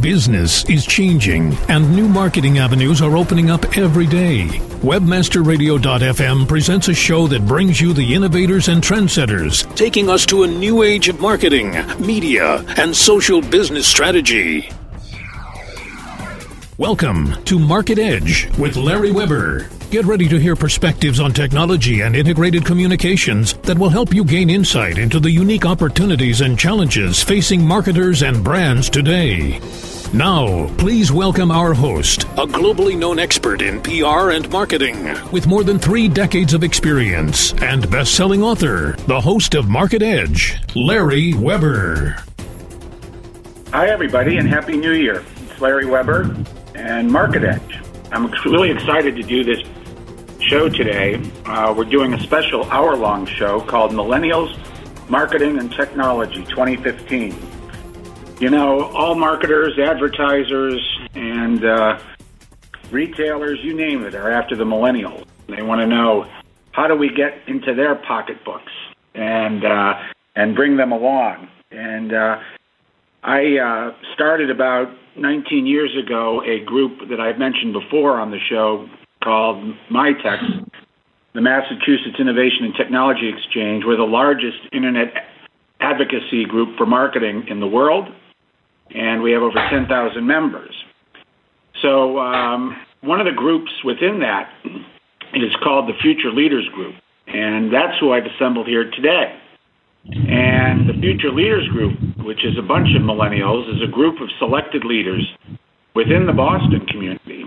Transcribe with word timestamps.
Business 0.00 0.68
is 0.68 0.84
changing, 0.84 1.54
and 1.68 1.90
new 1.94 2.06
marketing 2.06 2.58
avenues 2.58 3.00
are 3.00 3.16
opening 3.16 3.50
up 3.50 3.78
every 3.78 4.06
day. 4.06 4.46
Webmasterradio.fm 4.82 6.46
presents 6.46 6.88
a 6.88 6.94
show 6.94 7.26
that 7.28 7.46
brings 7.46 7.80
you 7.80 7.92
the 7.94 8.14
innovators 8.14 8.68
and 8.68 8.82
trendsetters, 8.82 9.74
taking 9.74 10.10
us 10.10 10.26
to 10.26 10.42
a 10.42 10.46
new 10.46 10.82
age 10.82 11.08
of 11.08 11.20
marketing, 11.20 11.70
media, 11.98 12.62
and 12.76 12.94
social 12.94 13.40
business 13.40 13.86
strategy. 13.86 14.68
Welcome 16.76 17.42
to 17.44 17.58
Market 17.58 17.98
Edge 17.98 18.50
with 18.58 18.76
Larry 18.76 19.12
Weber. 19.12 19.70
Get 19.88 20.04
ready 20.04 20.28
to 20.30 20.36
hear 20.36 20.56
perspectives 20.56 21.20
on 21.20 21.32
technology 21.32 22.00
and 22.00 22.16
integrated 22.16 22.66
communications 22.66 23.54
that 23.58 23.78
will 23.78 23.88
help 23.88 24.12
you 24.12 24.24
gain 24.24 24.50
insight 24.50 24.98
into 24.98 25.20
the 25.20 25.30
unique 25.30 25.64
opportunities 25.64 26.40
and 26.40 26.58
challenges 26.58 27.22
facing 27.22 27.64
marketers 27.64 28.24
and 28.24 28.42
brands 28.42 28.90
today. 28.90 29.60
Now, 30.12 30.66
please 30.76 31.12
welcome 31.12 31.52
our 31.52 31.72
host, 31.72 32.24
a 32.24 32.48
globally 32.48 32.98
known 32.98 33.20
expert 33.20 33.62
in 33.62 33.80
PR 33.80 34.32
and 34.32 34.50
marketing 34.50 35.04
with 35.30 35.46
more 35.46 35.62
than 35.62 35.78
three 35.78 36.08
decades 36.08 36.52
of 36.52 36.64
experience 36.64 37.52
and 37.62 37.88
best 37.88 38.16
selling 38.16 38.42
author, 38.42 38.96
the 39.06 39.20
host 39.20 39.54
of 39.54 39.68
Market 39.68 40.02
Edge, 40.02 40.58
Larry 40.74 41.32
Weber. 41.34 42.16
Hi, 43.70 43.86
everybody, 43.86 44.38
and 44.38 44.48
Happy 44.48 44.76
New 44.76 44.94
Year. 44.94 45.24
It's 45.48 45.60
Larry 45.60 45.86
Weber 45.86 46.34
and 46.74 47.08
Market 47.08 47.44
Edge. 47.44 47.80
I'm 48.10 48.30
really 48.44 48.70
excited 48.70 49.14
to 49.16 49.22
do 49.22 49.44
this 49.44 49.60
show 50.46 50.68
today. 50.68 51.20
Uh, 51.44 51.74
we're 51.76 51.84
doing 51.84 52.14
a 52.14 52.20
special 52.20 52.64
hour 52.70 52.94
long 52.96 53.26
show 53.26 53.60
called 53.60 53.90
Millennials 53.90 54.56
Marketing 55.10 55.58
and 55.58 55.72
Technology 55.72 56.44
2015. 56.44 57.34
You 58.38 58.50
know, 58.50 58.84
all 58.92 59.16
marketers, 59.16 59.76
advertisers, 59.76 60.80
and 61.14 61.64
uh, 61.64 61.98
retailers, 62.92 63.58
you 63.62 63.74
name 63.74 64.04
it, 64.04 64.14
are 64.14 64.30
after 64.30 64.54
the 64.54 64.62
millennials. 64.62 65.26
They 65.48 65.62
want 65.62 65.80
to 65.80 65.86
know 65.86 66.30
how 66.70 66.86
do 66.86 66.94
we 66.94 67.08
get 67.08 67.40
into 67.48 67.74
their 67.74 67.96
pocketbooks 67.96 68.72
and 69.14 69.64
uh, 69.64 69.94
and 70.36 70.54
bring 70.54 70.76
them 70.76 70.92
along. 70.92 71.48
And 71.72 72.12
uh, 72.12 72.38
I 73.24 73.58
uh, 73.58 73.94
started 74.14 74.50
about 74.50 74.90
19 75.16 75.66
years 75.66 75.90
ago 75.96 76.40
a 76.44 76.60
group 76.64 77.08
that 77.08 77.18
I've 77.18 77.38
mentioned 77.38 77.72
before 77.72 78.20
on 78.20 78.30
the 78.30 78.38
show 78.48 78.88
called 79.26 79.74
MITX, 79.90 80.70
the 81.34 81.40
Massachusetts 81.40 82.14
Innovation 82.20 82.64
and 82.64 82.74
Technology 82.76 83.28
Exchange. 83.28 83.82
We're 83.84 83.96
the 83.96 84.04
largest 84.04 84.58
internet 84.72 85.12
advocacy 85.80 86.44
group 86.44 86.78
for 86.78 86.86
marketing 86.86 87.46
in 87.48 87.58
the 87.58 87.66
world, 87.66 88.06
and 88.94 89.22
we 89.22 89.32
have 89.32 89.42
over 89.42 89.58
10,000 89.68 90.24
members. 90.24 90.72
So, 91.82 92.20
um, 92.20 92.76
one 93.00 93.20
of 93.20 93.26
the 93.26 93.32
groups 93.32 93.70
within 93.84 94.20
that 94.20 94.48
is 95.34 95.54
called 95.62 95.88
the 95.88 95.98
Future 96.00 96.30
Leaders 96.30 96.68
Group, 96.72 96.94
and 97.26 97.74
that's 97.74 97.98
who 97.98 98.12
I've 98.12 98.26
assembled 98.26 98.68
here 98.68 98.88
today. 98.92 99.36
And 100.06 100.88
the 100.88 100.94
Future 101.00 101.32
Leaders 101.32 101.66
Group, 101.68 101.98
which 102.24 102.44
is 102.44 102.56
a 102.56 102.62
bunch 102.62 102.94
of 102.94 103.02
millennials, 103.02 103.68
is 103.74 103.82
a 103.82 103.90
group 103.90 104.20
of 104.20 104.28
selected 104.38 104.84
leaders 104.84 105.26
within 105.96 106.26
the 106.26 106.32
Boston 106.32 106.86
community. 106.86 107.45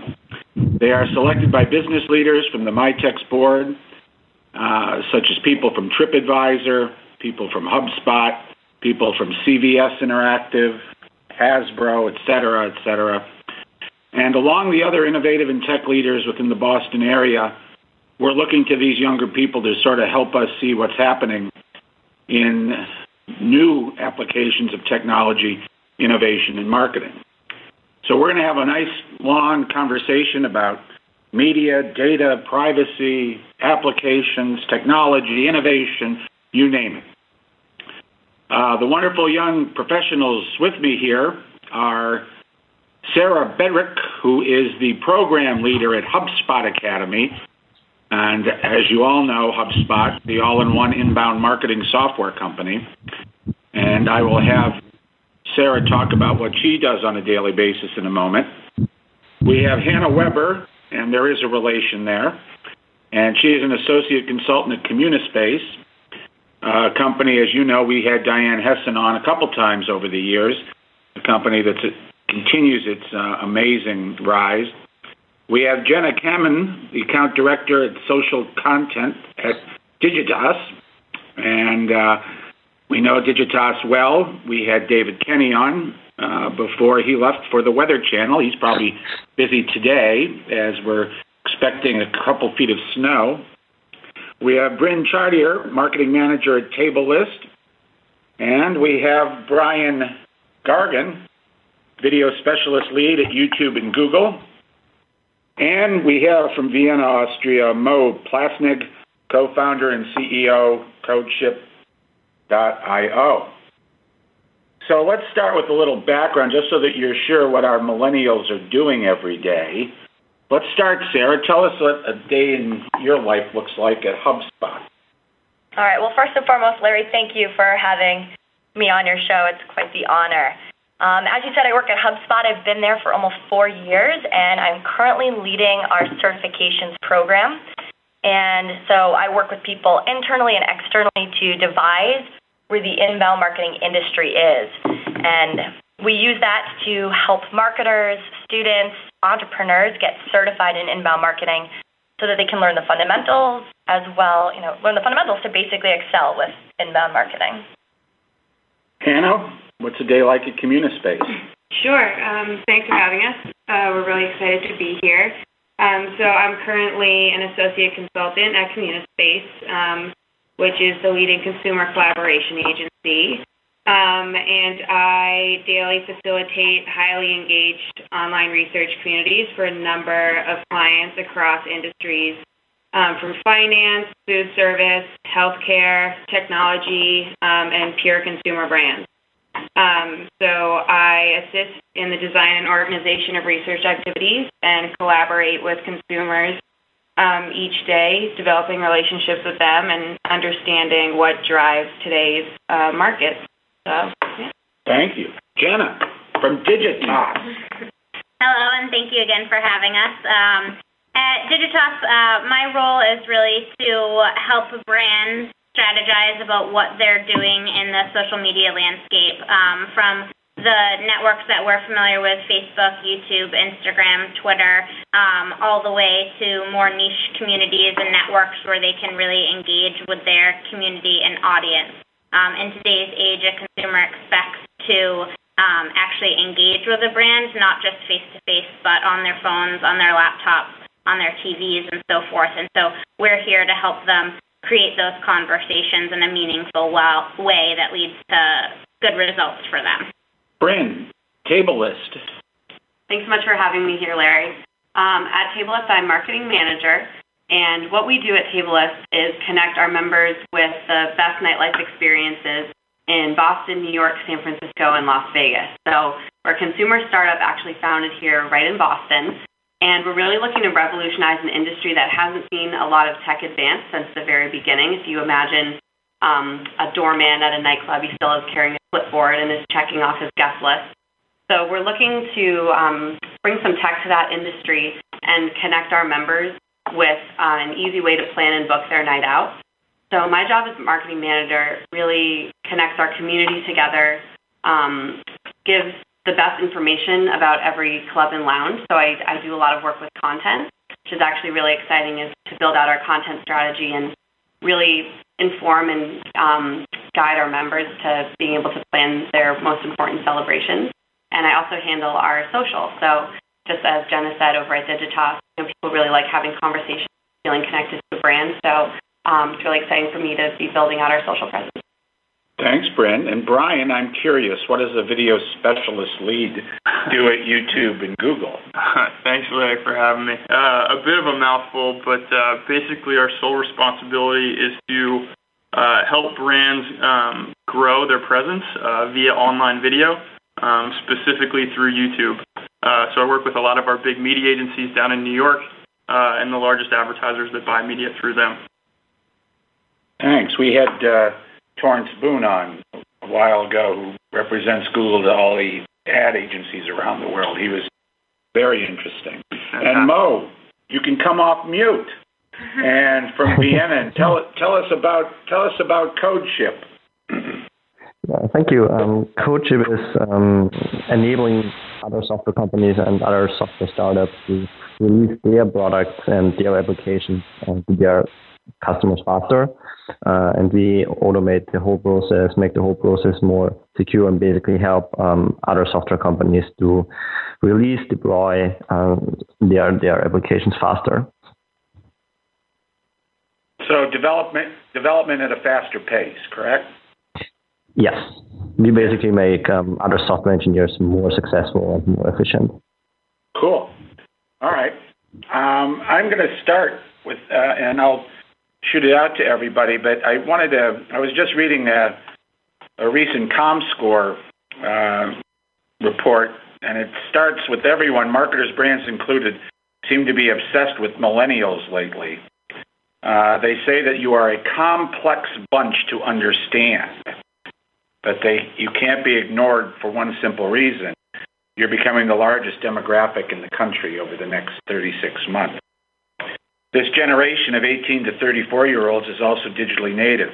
They 0.60 0.92
are 0.92 1.06
selected 1.12 1.50
by 1.50 1.64
business 1.64 2.02
leaders 2.08 2.46
from 2.52 2.64
the 2.64 2.70
MITX 2.70 3.28
board, 3.30 3.76
uh, 4.54 5.02
such 5.12 5.26
as 5.30 5.38
people 5.42 5.72
from 5.74 5.90
TripAdvisor, 5.90 6.94
people 7.18 7.50
from 7.50 7.64
HubSpot, 7.64 8.40
people 8.80 9.14
from 9.16 9.32
CVS 9.46 9.98
Interactive, 10.00 10.78
Hasbro, 11.30 12.12
et 12.12 12.18
cetera, 12.26 12.70
et 12.70 12.76
cetera. 12.84 13.26
And 14.12 14.34
along 14.34 14.70
the 14.70 14.82
other 14.82 15.06
innovative 15.06 15.48
and 15.48 15.62
tech 15.62 15.86
leaders 15.86 16.26
within 16.26 16.48
the 16.48 16.54
Boston 16.54 17.02
area, 17.02 17.56
we're 18.18 18.32
looking 18.32 18.64
to 18.66 18.76
these 18.76 18.98
younger 18.98 19.26
people 19.26 19.62
to 19.62 19.74
sort 19.82 19.98
of 19.98 20.08
help 20.08 20.34
us 20.34 20.48
see 20.60 20.74
what's 20.74 20.96
happening 20.96 21.50
in 22.28 22.86
new 23.40 23.92
applications 23.98 24.74
of 24.74 24.84
technology, 24.84 25.62
innovation, 25.98 26.58
and 26.58 26.68
marketing. 26.68 27.12
So 28.06 28.16
we're 28.16 28.32
going 28.32 28.42
to 28.42 28.48
have 28.48 28.56
a 28.56 28.64
nice 28.64 28.88
long 29.20 29.68
conversation 29.72 30.44
about 30.44 30.78
media, 31.32 31.82
data, 31.94 32.42
privacy, 32.48 33.40
applications, 33.60 34.60
technology, 34.68 35.46
innovation, 35.48 36.26
you 36.52 36.68
name 36.68 36.96
it. 36.96 37.04
Uh, 38.50 38.76
the 38.78 38.86
wonderful 38.86 39.32
young 39.32 39.72
professionals 39.74 40.44
with 40.58 40.80
me 40.80 40.98
here 41.00 41.40
are 41.70 42.26
Sarah 43.14 43.56
Bedrick, 43.56 43.94
who 44.22 44.42
is 44.42 44.72
the 44.80 44.94
program 45.04 45.62
leader 45.62 45.94
at 45.94 46.04
HubSpot 46.04 46.68
Academy, 46.76 47.30
and 48.10 48.48
as 48.48 48.90
you 48.90 49.04
all 49.04 49.24
know, 49.24 49.52
HubSpot, 49.52 50.20
the 50.24 50.40
all 50.40 50.60
in 50.62 50.74
one 50.74 50.92
inbound 50.92 51.40
marketing 51.40 51.84
software 51.92 52.32
company. 52.32 52.86
And 53.72 54.10
I 54.10 54.22
will 54.22 54.40
have 54.40 54.82
Sarah 55.56 55.84
talk 55.88 56.12
about 56.12 56.38
what 56.38 56.52
she 56.62 56.78
does 56.78 57.04
on 57.04 57.16
a 57.16 57.24
daily 57.24 57.52
basis 57.52 57.90
in 57.96 58.06
a 58.06 58.10
moment. 58.10 58.46
We 59.42 59.62
have 59.62 59.78
Hannah 59.78 60.10
Weber, 60.10 60.66
and 60.90 61.12
there 61.12 61.30
is 61.30 61.38
a 61.42 61.48
relation 61.48 62.04
there. 62.04 62.38
And 63.12 63.36
she 63.40 63.48
is 63.48 63.62
an 63.62 63.72
associate 63.72 64.26
consultant 64.28 64.78
at 64.78 64.88
Communispace, 64.88 65.62
a 66.62 66.90
company, 66.96 67.40
as 67.40 67.54
you 67.54 67.64
know, 67.64 67.82
we 67.82 68.04
had 68.04 68.24
Diane 68.24 68.60
Hessan 68.60 68.96
on 68.96 69.16
a 69.16 69.24
couple 69.24 69.48
times 69.48 69.88
over 69.90 70.08
the 70.08 70.20
years, 70.20 70.54
a 71.16 71.20
company 71.22 71.62
that 71.62 71.74
continues 72.28 72.84
its 72.86 73.04
uh, 73.14 73.38
amazing 73.42 74.18
rise. 74.24 74.66
We 75.48 75.62
have 75.62 75.84
Jenna 75.86 76.12
Kamen, 76.12 76.92
the 76.92 77.00
account 77.00 77.34
director 77.34 77.84
at 77.84 77.96
social 78.06 78.46
content 78.62 79.16
at 79.38 79.56
Digitas, 80.02 80.60
and 81.36 81.90
uh, 81.90 82.16
we 82.90 83.00
know 83.00 83.20
Digitas 83.22 83.88
well. 83.88 84.38
We 84.48 84.66
had 84.66 84.88
David 84.88 85.24
Kenny 85.24 85.52
on 85.54 85.94
uh, 86.18 86.50
before 86.50 87.00
he 87.00 87.14
left 87.14 87.46
for 87.50 87.62
the 87.62 87.70
Weather 87.70 88.02
Channel. 88.10 88.40
He's 88.40 88.56
probably 88.56 88.98
busy 89.36 89.62
today 89.72 90.26
as 90.50 90.74
we're 90.84 91.10
expecting 91.46 92.02
a 92.02 92.10
couple 92.24 92.52
feet 92.58 92.68
of 92.68 92.76
snow. 92.94 93.42
We 94.42 94.56
have 94.56 94.78
Bryn 94.78 95.06
Chartier, 95.10 95.70
marketing 95.70 96.12
manager 96.12 96.58
at 96.58 96.70
Tablelist, 96.72 97.46
and 98.38 98.80
we 98.80 99.00
have 99.02 99.46
Brian 99.46 100.02
Gargan, 100.66 101.26
video 102.02 102.30
specialist 102.40 102.88
lead 102.92 103.20
at 103.20 103.26
YouTube 103.26 103.76
and 103.76 103.94
Google. 103.94 104.40
And 105.58 106.04
we 106.04 106.22
have 106.22 106.50
from 106.56 106.72
Vienna, 106.72 107.02
Austria, 107.02 107.74
Mo 107.74 108.18
Plassnig, 108.32 108.82
co 109.30 109.54
founder 109.54 109.90
and 109.90 110.06
CEO, 110.16 110.86
CodeShip.io. 112.50 113.52
So 114.88 115.06
let's 115.06 115.22
start 115.30 115.54
with 115.54 115.70
a 115.70 115.72
little 115.72 116.00
background 116.00 116.50
just 116.50 116.66
so 116.70 116.80
that 116.80 116.96
you're 116.96 117.14
sure 117.26 117.48
what 117.48 117.64
our 117.64 117.78
millennials 117.78 118.50
are 118.50 118.58
doing 118.70 119.06
every 119.06 119.38
day. 119.38 119.92
Let's 120.50 120.66
start, 120.74 120.98
Sarah. 121.12 121.38
Tell 121.46 121.62
us 121.62 121.78
what 121.80 122.02
a 122.10 122.18
day 122.28 122.58
in 122.58 122.82
your 123.00 123.22
life 123.22 123.46
looks 123.54 123.70
like 123.78 123.98
at 124.02 124.18
HubSpot. 124.18 124.82
All 125.78 125.86
right. 125.86 126.00
Well, 126.00 126.10
first 126.16 126.34
and 126.34 126.44
foremost, 126.44 126.82
Larry, 126.82 127.06
thank 127.12 127.36
you 127.38 127.54
for 127.54 127.78
having 127.78 128.26
me 128.74 128.90
on 128.90 129.06
your 129.06 129.18
show. 129.30 129.46
It's 129.46 129.62
quite 129.70 129.92
the 129.94 130.10
honor. 130.10 130.58
Um, 130.98 131.24
as 131.30 131.46
you 131.46 131.54
said, 131.54 131.70
I 131.70 131.72
work 131.72 131.86
at 131.86 131.96
HubSpot. 131.96 132.42
I've 132.42 132.64
been 132.66 132.82
there 132.82 132.98
for 133.00 133.14
almost 133.14 133.38
four 133.48 133.68
years, 133.68 134.18
and 134.26 134.58
I'm 134.58 134.82
currently 134.82 135.30
leading 135.30 135.86
our 135.86 136.02
certifications 136.18 136.98
program. 137.06 137.62
And 138.26 138.82
so 138.90 139.14
I 139.14 139.32
work 139.32 139.54
with 139.54 139.62
people 139.62 140.02
internally 140.04 140.58
and 140.58 140.66
externally 140.66 141.30
to 141.40 141.46
devise 141.56 142.26
where 142.70 142.78
the 142.78 142.94
inbound 142.94 143.42
marketing 143.42 143.76
industry 143.82 144.38
is. 144.38 144.70
And 144.86 145.74
we 146.06 146.14
use 146.14 146.38
that 146.40 146.64
to 146.86 147.10
help 147.10 147.42
marketers, 147.52 148.22
students, 148.46 148.94
entrepreneurs 149.26 149.98
get 150.00 150.14
certified 150.30 150.78
in 150.78 150.88
inbound 150.88 151.20
marketing 151.20 151.66
so 152.22 152.30
that 152.30 152.38
they 152.38 152.46
can 152.46 152.62
learn 152.62 152.78
the 152.78 152.86
fundamentals 152.86 153.66
as 153.90 154.06
well, 154.16 154.54
you 154.54 154.62
know, 154.62 154.78
learn 154.84 154.94
the 154.94 155.02
fundamentals 155.02 155.42
to 155.42 155.50
basically 155.50 155.90
excel 155.90 156.38
with 156.38 156.54
inbound 156.78 157.12
marketing. 157.12 157.66
Hannah, 159.00 159.50
What's 159.80 159.96
a 159.98 160.04
day 160.04 160.22
like 160.22 160.42
at 160.44 160.60
Communispace? 160.60 161.24
Sure. 161.82 162.06
Um, 162.20 162.60
thanks 162.68 162.86
for 162.86 162.92
having 162.92 163.24
us. 163.24 163.48
Uh, 163.64 163.96
we're 163.96 164.04
really 164.04 164.28
excited 164.28 164.68
to 164.68 164.76
be 164.76 165.00
here. 165.00 165.32
Um, 165.80 166.12
so 166.20 166.24
I'm 166.24 166.60
currently 166.66 167.32
an 167.32 167.48
associate 167.48 167.96
consultant 167.96 168.52
at 168.52 168.76
Communispace, 168.76 169.48
um, 169.72 170.12
which 170.60 170.76
is 170.76 171.00
the 171.02 171.08
leading 171.08 171.40
consumer 171.42 171.90
collaboration 171.92 172.60
agency. 172.60 173.40
Um, 173.88 174.36
and 174.36 174.84
I 174.92 175.64
daily 175.66 176.04
facilitate 176.04 176.84
highly 176.86 177.32
engaged 177.32 178.04
online 178.12 178.50
research 178.50 178.90
communities 179.02 179.48
for 179.56 179.64
a 179.64 179.72
number 179.72 180.44
of 180.44 180.58
clients 180.68 181.16
across 181.18 181.66
industries 181.66 182.36
um, 182.92 183.16
from 183.20 183.34
finance, 183.42 184.12
food 184.28 184.52
service, 184.54 185.08
healthcare, 185.26 186.14
technology, 186.28 187.32
um, 187.40 187.72
and 187.72 187.94
pure 188.02 188.20
consumer 188.22 188.68
brands. 188.68 189.06
Um, 189.76 190.28
so 190.42 190.84
I 190.86 191.42
assist 191.42 191.80
in 191.94 192.10
the 192.10 192.16
design 192.16 192.58
and 192.58 192.68
organization 192.68 193.36
of 193.36 193.44
research 193.46 193.84
activities 193.84 194.50
and 194.62 194.96
collaborate 194.98 195.62
with 195.64 195.78
consumers 195.84 196.60
um, 197.20 197.52
each 197.52 197.76
day, 197.86 198.32
developing 198.36 198.80
relationships 198.80 199.44
with 199.44 199.60
them 199.60 199.92
and 199.92 200.16
understanding 200.24 201.20
what 201.20 201.36
drives 201.44 201.92
today's 202.02 202.48
uh, 202.72 202.92
market. 202.96 203.36
So, 203.84 203.92
yeah. 204.40 204.50
Thank 204.86 205.18
you. 205.20 205.28
Jenna 205.60 206.00
from 206.40 206.64
Digitas. 206.64 207.92
Hello, 208.40 208.66
and 208.80 208.88
thank 208.88 209.12
you 209.12 209.20
again 209.20 209.44
for 209.52 209.60
having 209.60 209.92
us. 209.92 210.16
Um, 210.24 210.80
at 211.12 211.52
Digitas, 211.52 211.96
uh, 212.00 212.48
my 212.48 212.72
role 212.72 213.04
is 213.04 213.20
really 213.28 213.68
to 213.84 214.24
help 214.40 214.72
brands 214.88 215.52
strategize 215.76 216.42
about 216.42 216.72
what 216.72 216.96
they're 216.98 217.24
doing 217.28 217.68
in 217.68 217.92
the 217.92 218.08
social 218.16 218.40
media 218.40 218.72
landscape 218.72 219.38
um, 219.44 219.86
from 219.94 220.32
the 220.60 220.80
networks 221.08 221.44
that 221.48 221.64
we're 221.64 221.80
familiar 221.88 222.20
with 222.20 222.38
Facebook, 222.44 223.00
YouTube, 223.00 223.56
Instagram, 223.56 224.28
Twitter, 224.44 224.84
um, 225.16 225.56
all 225.64 225.82
the 225.82 225.92
way 225.92 226.32
to 226.38 226.68
more 226.70 226.92
niche 226.92 227.34
communities 227.40 227.96
and 227.96 228.12
networks 228.12 228.60
where 228.68 228.80
they 228.80 228.92
can 229.00 229.16
really 229.16 229.48
engage 229.48 229.96
with 230.08 230.20
their 230.28 230.60
community 230.68 231.24
and 231.24 231.40
audience. 231.40 231.96
Um, 232.36 232.54
in 232.60 232.68
today's 232.78 233.10
age, 233.16 233.42
a 233.42 233.52
consumer 233.56 234.04
expects 234.04 234.62
to 234.86 235.26
um, 235.58 235.90
actually 235.96 236.36
engage 236.36 236.84
with 236.86 237.00
a 237.02 237.12
brand, 237.12 237.52
not 237.56 237.80
just 237.82 237.96
face 238.06 238.24
to 238.36 238.40
face, 238.46 238.70
but 238.84 239.02
on 239.02 239.24
their 239.24 239.36
phones, 239.42 239.80
on 239.82 239.96
their 239.96 240.12
laptops, 240.12 240.76
on 241.08 241.18
their 241.18 241.34
TVs, 241.40 241.88
and 241.90 242.04
so 242.06 242.22
forth. 242.30 242.52
And 242.54 242.68
so 242.76 242.92
we're 243.18 243.42
here 243.42 243.64
to 243.64 243.74
help 243.74 244.04
them 244.06 244.38
create 244.62 244.96
those 244.96 245.16
conversations 245.24 246.12
in 246.12 246.22
a 246.22 246.30
meaningful 246.32 246.92
way 246.92 247.74
that 247.76 247.92
leads 247.92 248.14
to 248.28 248.40
good 249.00 249.16
results 249.16 249.64
for 249.72 249.80
them. 249.80 250.12
Bryn, 250.60 251.10
Tablelist. 251.48 252.12
Thanks 253.08 253.24
so 253.24 253.30
much 253.32 253.42
for 253.48 253.56
having 253.56 253.86
me 253.86 253.96
here, 253.98 254.14
Larry. 254.14 254.54
Um, 254.94 255.24
at 255.26 255.56
Tablelist, 255.56 255.88
I'm 255.88 256.06
marketing 256.06 256.46
manager, 256.46 257.08
and 257.48 257.90
what 257.90 258.06
we 258.06 258.20
do 258.20 258.36
at 258.36 258.46
Tablelist 258.54 259.00
is 259.10 259.34
connect 259.48 259.78
our 259.78 259.90
members 259.90 260.36
with 260.52 260.70
the 260.86 261.16
best 261.16 261.42
nightlife 261.42 261.80
experiences 261.80 262.70
in 263.08 263.34
Boston, 263.34 263.82
New 263.82 263.90
York, 263.90 264.14
San 264.28 264.38
Francisco, 264.44 264.94
and 264.94 265.06
Las 265.06 265.26
Vegas. 265.34 265.66
So 265.88 266.14
we're 266.44 266.54
a 266.54 266.58
consumer 266.60 267.02
startup 267.08 267.42
actually 267.42 267.74
founded 267.80 268.12
here 268.20 268.46
right 268.48 268.70
in 268.70 268.78
Boston. 268.78 269.40
And 269.80 270.04
we're 270.04 270.14
really 270.14 270.36
looking 270.36 270.62
to 270.62 270.70
revolutionize 270.70 271.40
an 271.42 271.48
industry 271.48 271.96
that 271.96 272.12
hasn't 272.12 272.44
seen 272.52 272.76
a 272.76 272.86
lot 272.86 273.08
of 273.08 273.16
tech 273.24 273.42
advance 273.42 273.80
since 273.90 274.06
the 274.14 274.28
very 274.28 274.52
beginning. 274.52 274.92
If 274.92 275.08
you 275.08 275.24
imagine 275.24 275.80
um, 276.22 276.64
a 276.78 276.92
doorman 276.94 277.42
at 277.42 277.52
a 277.58 277.62
nightclub, 277.62 278.02
he 278.02 278.08
still 278.14 278.34
is 278.38 278.44
carrying 278.52 278.76
a 278.76 278.82
clipboard 278.92 279.34
and 279.36 279.50
is 279.50 279.64
checking 279.70 280.00
off 280.00 280.20
his 280.20 280.30
guest 280.36 280.62
list. 280.62 280.94
So 281.50 281.66
we're 281.66 281.82
looking 281.82 282.30
to 282.34 282.46
um, 282.70 283.18
bring 283.42 283.58
some 283.62 283.74
tech 283.82 284.02
to 284.04 284.08
that 284.08 284.30
industry 284.30 284.94
and 285.22 285.50
connect 285.60 285.92
our 285.92 286.06
members 286.06 286.54
with 286.92 287.18
uh, 287.38 287.58
an 287.66 287.78
easy 287.78 288.00
way 288.00 288.16
to 288.16 288.24
plan 288.34 288.52
and 288.54 288.68
book 288.68 288.86
their 288.88 289.04
night 289.04 289.24
out. 289.24 289.60
So 290.12 290.28
my 290.28 290.46
job 290.46 290.66
as 290.66 290.74
marketing 290.78 291.20
manager 291.20 291.86
really 291.92 292.50
connects 292.66 292.98
our 292.98 293.16
community 293.16 293.62
together, 293.66 294.20
um, 294.64 295.22
gives 295.64 295.94
the 296.26 296.32
best 296.32 296.62
information 296.62 297.28
about 297.34 297.62
every 297.62 298.04
club 298.12 298.32
and 298.32 298.44
lounge. 298.44 298.80
So 298.90 298.96
I, 298.98 299.16
I 299.26 299.42
do 299.42 299.54
a 299.54 299.58
lot 299.58 299.76
of 299.76 299.82
work 299.82 300.00
with 300.00 300.10
content, 300.20 300.70
which 301.04 301.14
is 301.14 301.20
actually 301.22 301.50
really 301.50 301.74
exciting, 301.74 302.18
is 302.18 302.34
to 302.50 302.56
build 302.58 302.76
out 302.76 302.88
our 302.88 302.98
content 303.06 303.40
strategy 303.42 303.92
and 303.94 304.14
really 304.62 305.08
inform 305.38 305.88
and 305.88 306.22
um, 306.36 306.84
guide 307.16 307.38
our 307.40 307.50
members 307.50 307.88
to 308.04 308.30
being 308.38 308.54
able 308.54 308.70
to 308.70 308.82
plan 308.92 309.26
their 309.32 309.60
most 309.62 309.84
important 309.84 310.20
celebrations. 310.24 310.92
And 311.32 311.46
I 311.46 311.56
also 311.56 311.80
handle 311.80 312.10
our 312.10 312.44
social. 312.52 312.92
So 313.00 313.30
just 313.66 313.84
as 313.84 314.04
Jenna 314.10 314.34
said 314.38 314.56
over 314.56 314.74
at 314.74 314.86
Digitas, 314.86 315.38
you 315.56 315.64
know, 315.64 315.66
people 315.68 315.90
really 315.90 316.10
like 316.10 316.26
having 316.26 316.52
conversations, 316.60 317.08
feeling 317.42 317.62
connected 317.64 317.98
to 317.98 318.06
the 318.12 318.20
brand. 318.20 318.54
So 318.64 318.92
um, 319.24 319.54
it's 319.54 319.64
really 319.64 319.80
exciting 319.80 320.10
for 320.12 320.18
me 320.18 320.36
to 320.36 320.54
be 320.58 320.68
building 320.72 321.00
out 321.00 321.10
our 321.10 321.22
social 321.24 321.48
presence. 321.48 321.72
Thanks, 322.58 322.88
Bryn. 322.94 323.26
And 323.26 323.46
Brian, 323.46 323.90
I'm 323.90 324.12
curious, 324.20 324.58
what 324.68 324.84
does 324.84 324.92
a 324.92 325.02
video 325.02 325.38
specialist 325.58 326.12
lead 326.20 326.60
do 327.10 327.28
at 327.28 327.46
YouTube 327.46 328.04
and 328.04 328.16
Google? 328.18 328.58
Thanks, 329.24 329.46
Larry, 329.52 329.82
for 329.82 329.94
having 329.94 330.26
me. 330.26 330.34
Uh, 330.48 330.98
a 330.98 331.02
bit 331.04 331.18
of 331.18 331.26
a 331.26 331.38
mouthful, 331.38 332.00
but 332.04 332.24
uh, 332.32 332.60
basically, 332.68 333.16
our 333.16 333.30
sole 333.40 333.56
responsibility 333.56 334.52
is 334.52 334.72
to 334.88 335.26
uh, 335.72 336.02
help 336.08 336.36
brands 336.36 336.86
um, 337.02 337.52
grow 337.66 338.06
their 338.06 338.24
presence 338.26 338.64
uh, 338.82 339.12
via 339.12 339.32
online 339.32 339.80
video, 339.80 340.20
um, 340.62 340.92
specifically 341.04 341.66
through 341.74 341.92
YouTube. 341.92 342.42
Uh, 342.82 343.06
so 343.14 343.22
I 343.22 343.26
work 343.28 343.44
with 343.44 343.56
a 343.56 343.60
lot 343.60 343.78
of 343.78 343.86
our 343.86 343.98
big 343.98 344.18
media 344.18 344.52
agencies 344.52 344.94
down 344.94 345.12
in 345.12 345.22
New 345.22 345.34
York 345.34 345.60
uh, 346.08 346.40
and 346.40 346.52
the 346.52 346.56
largest 346.56 346.90
advertisers 346.92 347.50
that 347.52 347.64
buy 347.66 347.86
media 347.86 348.08
through 348.20 348.34
them. 348.34 348.58
Thanks. 350.20 350.58
We 350.58 350.74
had 350.74 351.00
Torrence 351.80 352.10
Boone 352.20 352.44
on 352.44 352.82
a 353.22 353.26
while 353.26 353.66
ago, 353.66 353.94
who 353.94 354.36
represents 354.36 354.88
Google 354.92 355.22
to 355.22 355.30
all 355.30 355.56
the 355.56 355.84
ad 356.10 356.36
agencies 356.36 356.88
around 356.88 357.20
the 357.20 357.28
world. 357.28 357.58
He 357.58 357.68
was 357.68 357.82
very 358.54 358.86
interesting. 358.86 359.42
And 359.72 360.06
Mo, 360.06 360.50
you 360.88 361.00
can 361.00 361.16
come 361.16 361.40
off 361.40 361.68
mute. 361.68 362.08
And 362.76 363.32
from 363.36 363.56
Vienna, 363.58 364.04
and 364.04 364.14
tell 364.14 364.44
tell 364.58 364.74
us 364.74 364.84
about 364.92 365.32
tell 365.48 365.62
us 365.62 365.72
about 365.80 366.16
CodeShip. 366.22 366.76
Yeah, 368.28 368.46
thank 368.52 368.70
you. 368.70 368.86
Um, 368.88 369.26
CodeShip 369.38 369.80
is 369.80 370.16
um, 370.20 370.70
enabling 371.08 371.72
other 372.04 372.22
software 372.26 372.52
companies 372.52 372.96
and 372.98 373.22
other 373.22 373.48
software 373.58 373.88
startups 373.94 374.32
to 374.46 374.66
release 375.00 375.38
their 375.42 375.64
products 375.64 376.20
and 376.26 376.52
their 376.58 376.78
applications 376.78 377.42
uh, 377.62 377.74
to 377.88 377.96
their 377.96 378.24
customers 378.84 379.20
faster. 379.24 379.68
Uh, 380.26 380.52
and 380.56 380.72
we 380.72 381.06
automate 381.22 381.70
the 381.72 381.78
whole 381.78 381.98
process, 381.98 382.56
make 382.56 382.74
the 382.74 382.80
whole 382.80 382.94
process 382.94 383.34
more 383.42 383.76
secure, 383.96 384.28
and 384.28 384.40
basically 384.40 384.78
help 384.78 385.14
um, 385.20 385.56
other 385.68 385.86
software 385.90 386.18
companies 386.18 386.64
to 386.78 387.06
release, 387.62 388.00
deploy 388.08 388.74
uh, 388.88 389.16
their 389.60 389.96
their 389.98 390.24
applications 390.24 390.74
faster. 390.80 391.26
So 393.88 394.10
development 394.10 394.72
development 394.94 395.42
at 395.42 395.52
a 395.52 395.60
faster 395.62 396.00
pace, 396.00 396.38
correct? 396.52 396.86
Yes, 397.94 398.16
we 398.78 398.90
basically 398.90 399.30
make 399.30 399.68
um, 399.68 399.98
other 400.00 400.18
software 400.26 400.54
engineers 400.54 400.96
more 401.00 401.30
successful 401.30 401.96
and 401.96 402.16
more 402.16 402.28
efficient. 402.28 402.70
Cool. 403.60 403.90
All 404.60 404.70
right. 404.70 404.92
Um, 405.52 406.00
I'm 406.02 406.26
going 406.26 406.38
to 406.38 406.56
start 406.62 406.92
with, 407.24 407.38
uh, 407.50 407.54
and 407.54 408.00
I'll 408.00 408.24
shoot 408.84 409.04
it 409.04 409.14
out 409.14 409.36
to 409.36 409.44
everybody, 409.44 409.96
but 409.96 410.24
I 410.24 410.38
wanted 410.38 410.70
to. 410.70 411.04
I 411.12 411.18
was 411.18 411.30
just 411.34 411.54
reading 411.54 411.88
a, 411.88 412.18
a 412.98 413.08
recent 413.08 413.52
ComScore 413.52 414.36
uh, 414.82 415.40
report, 416.00 416.50
and 416.82 416.98
it 416.98 417.10
starts 417.28 417.60
with 417.68 417.84
everyone, 417.84 418.30
marketers, 418.30 418.70
brands 418.74 419.04
included, 419.06 419.54
seem 420.08 420.26
to 420.26 420.34
be 420.34 420.48
obsessed 420.48 421.00
with 421.00 421.12
millennials 421.12 421.90
lately. 421.92 422.38
Uh, 423.22 423.60
they 423.60 423.74
say 423.84 424.02
that 424.02 424.18
you 424.18 424.32
are 424.32 424.50
a 424.50 424.62
complex 424.74 425.48
bunch 425.70 425.94
to 426.08 426.22
understand, 426.22 427.22
but 428.22 428.36
they 428.42 428.72
you 428.78 428.88
can't 428.98 429.24
be 429.24 429.36
ignored 429.36 429.92
for 430.00 430.10
one 430.10 430.34
simple 430.42 430.70
reason. 430.70 431.12
You're 431.76 431.88
becoming 431.88 432.28
the 432.28 432.34
largest 432.34 432.80
demographic 432.82 433.52
in 433.52 433.60
the 433.60 433.68
country 433.76 434.18
over 434.18 434.36
the 434.36 434.46
next 434.46 434.72
36 434.88 435.34
months. 435.48 435.78
This 436.92 437.06
generation 437.14 437.74
of 437.74 437.84
18 437.84 438.24
to 438.24 438.38
34 438.38 438.86
year 438.88 439.08
olds 439.08 439.26
is 439.28 439.40
also 439.40 439.68
digitally 439.70 440.14
native, 440.14 440.50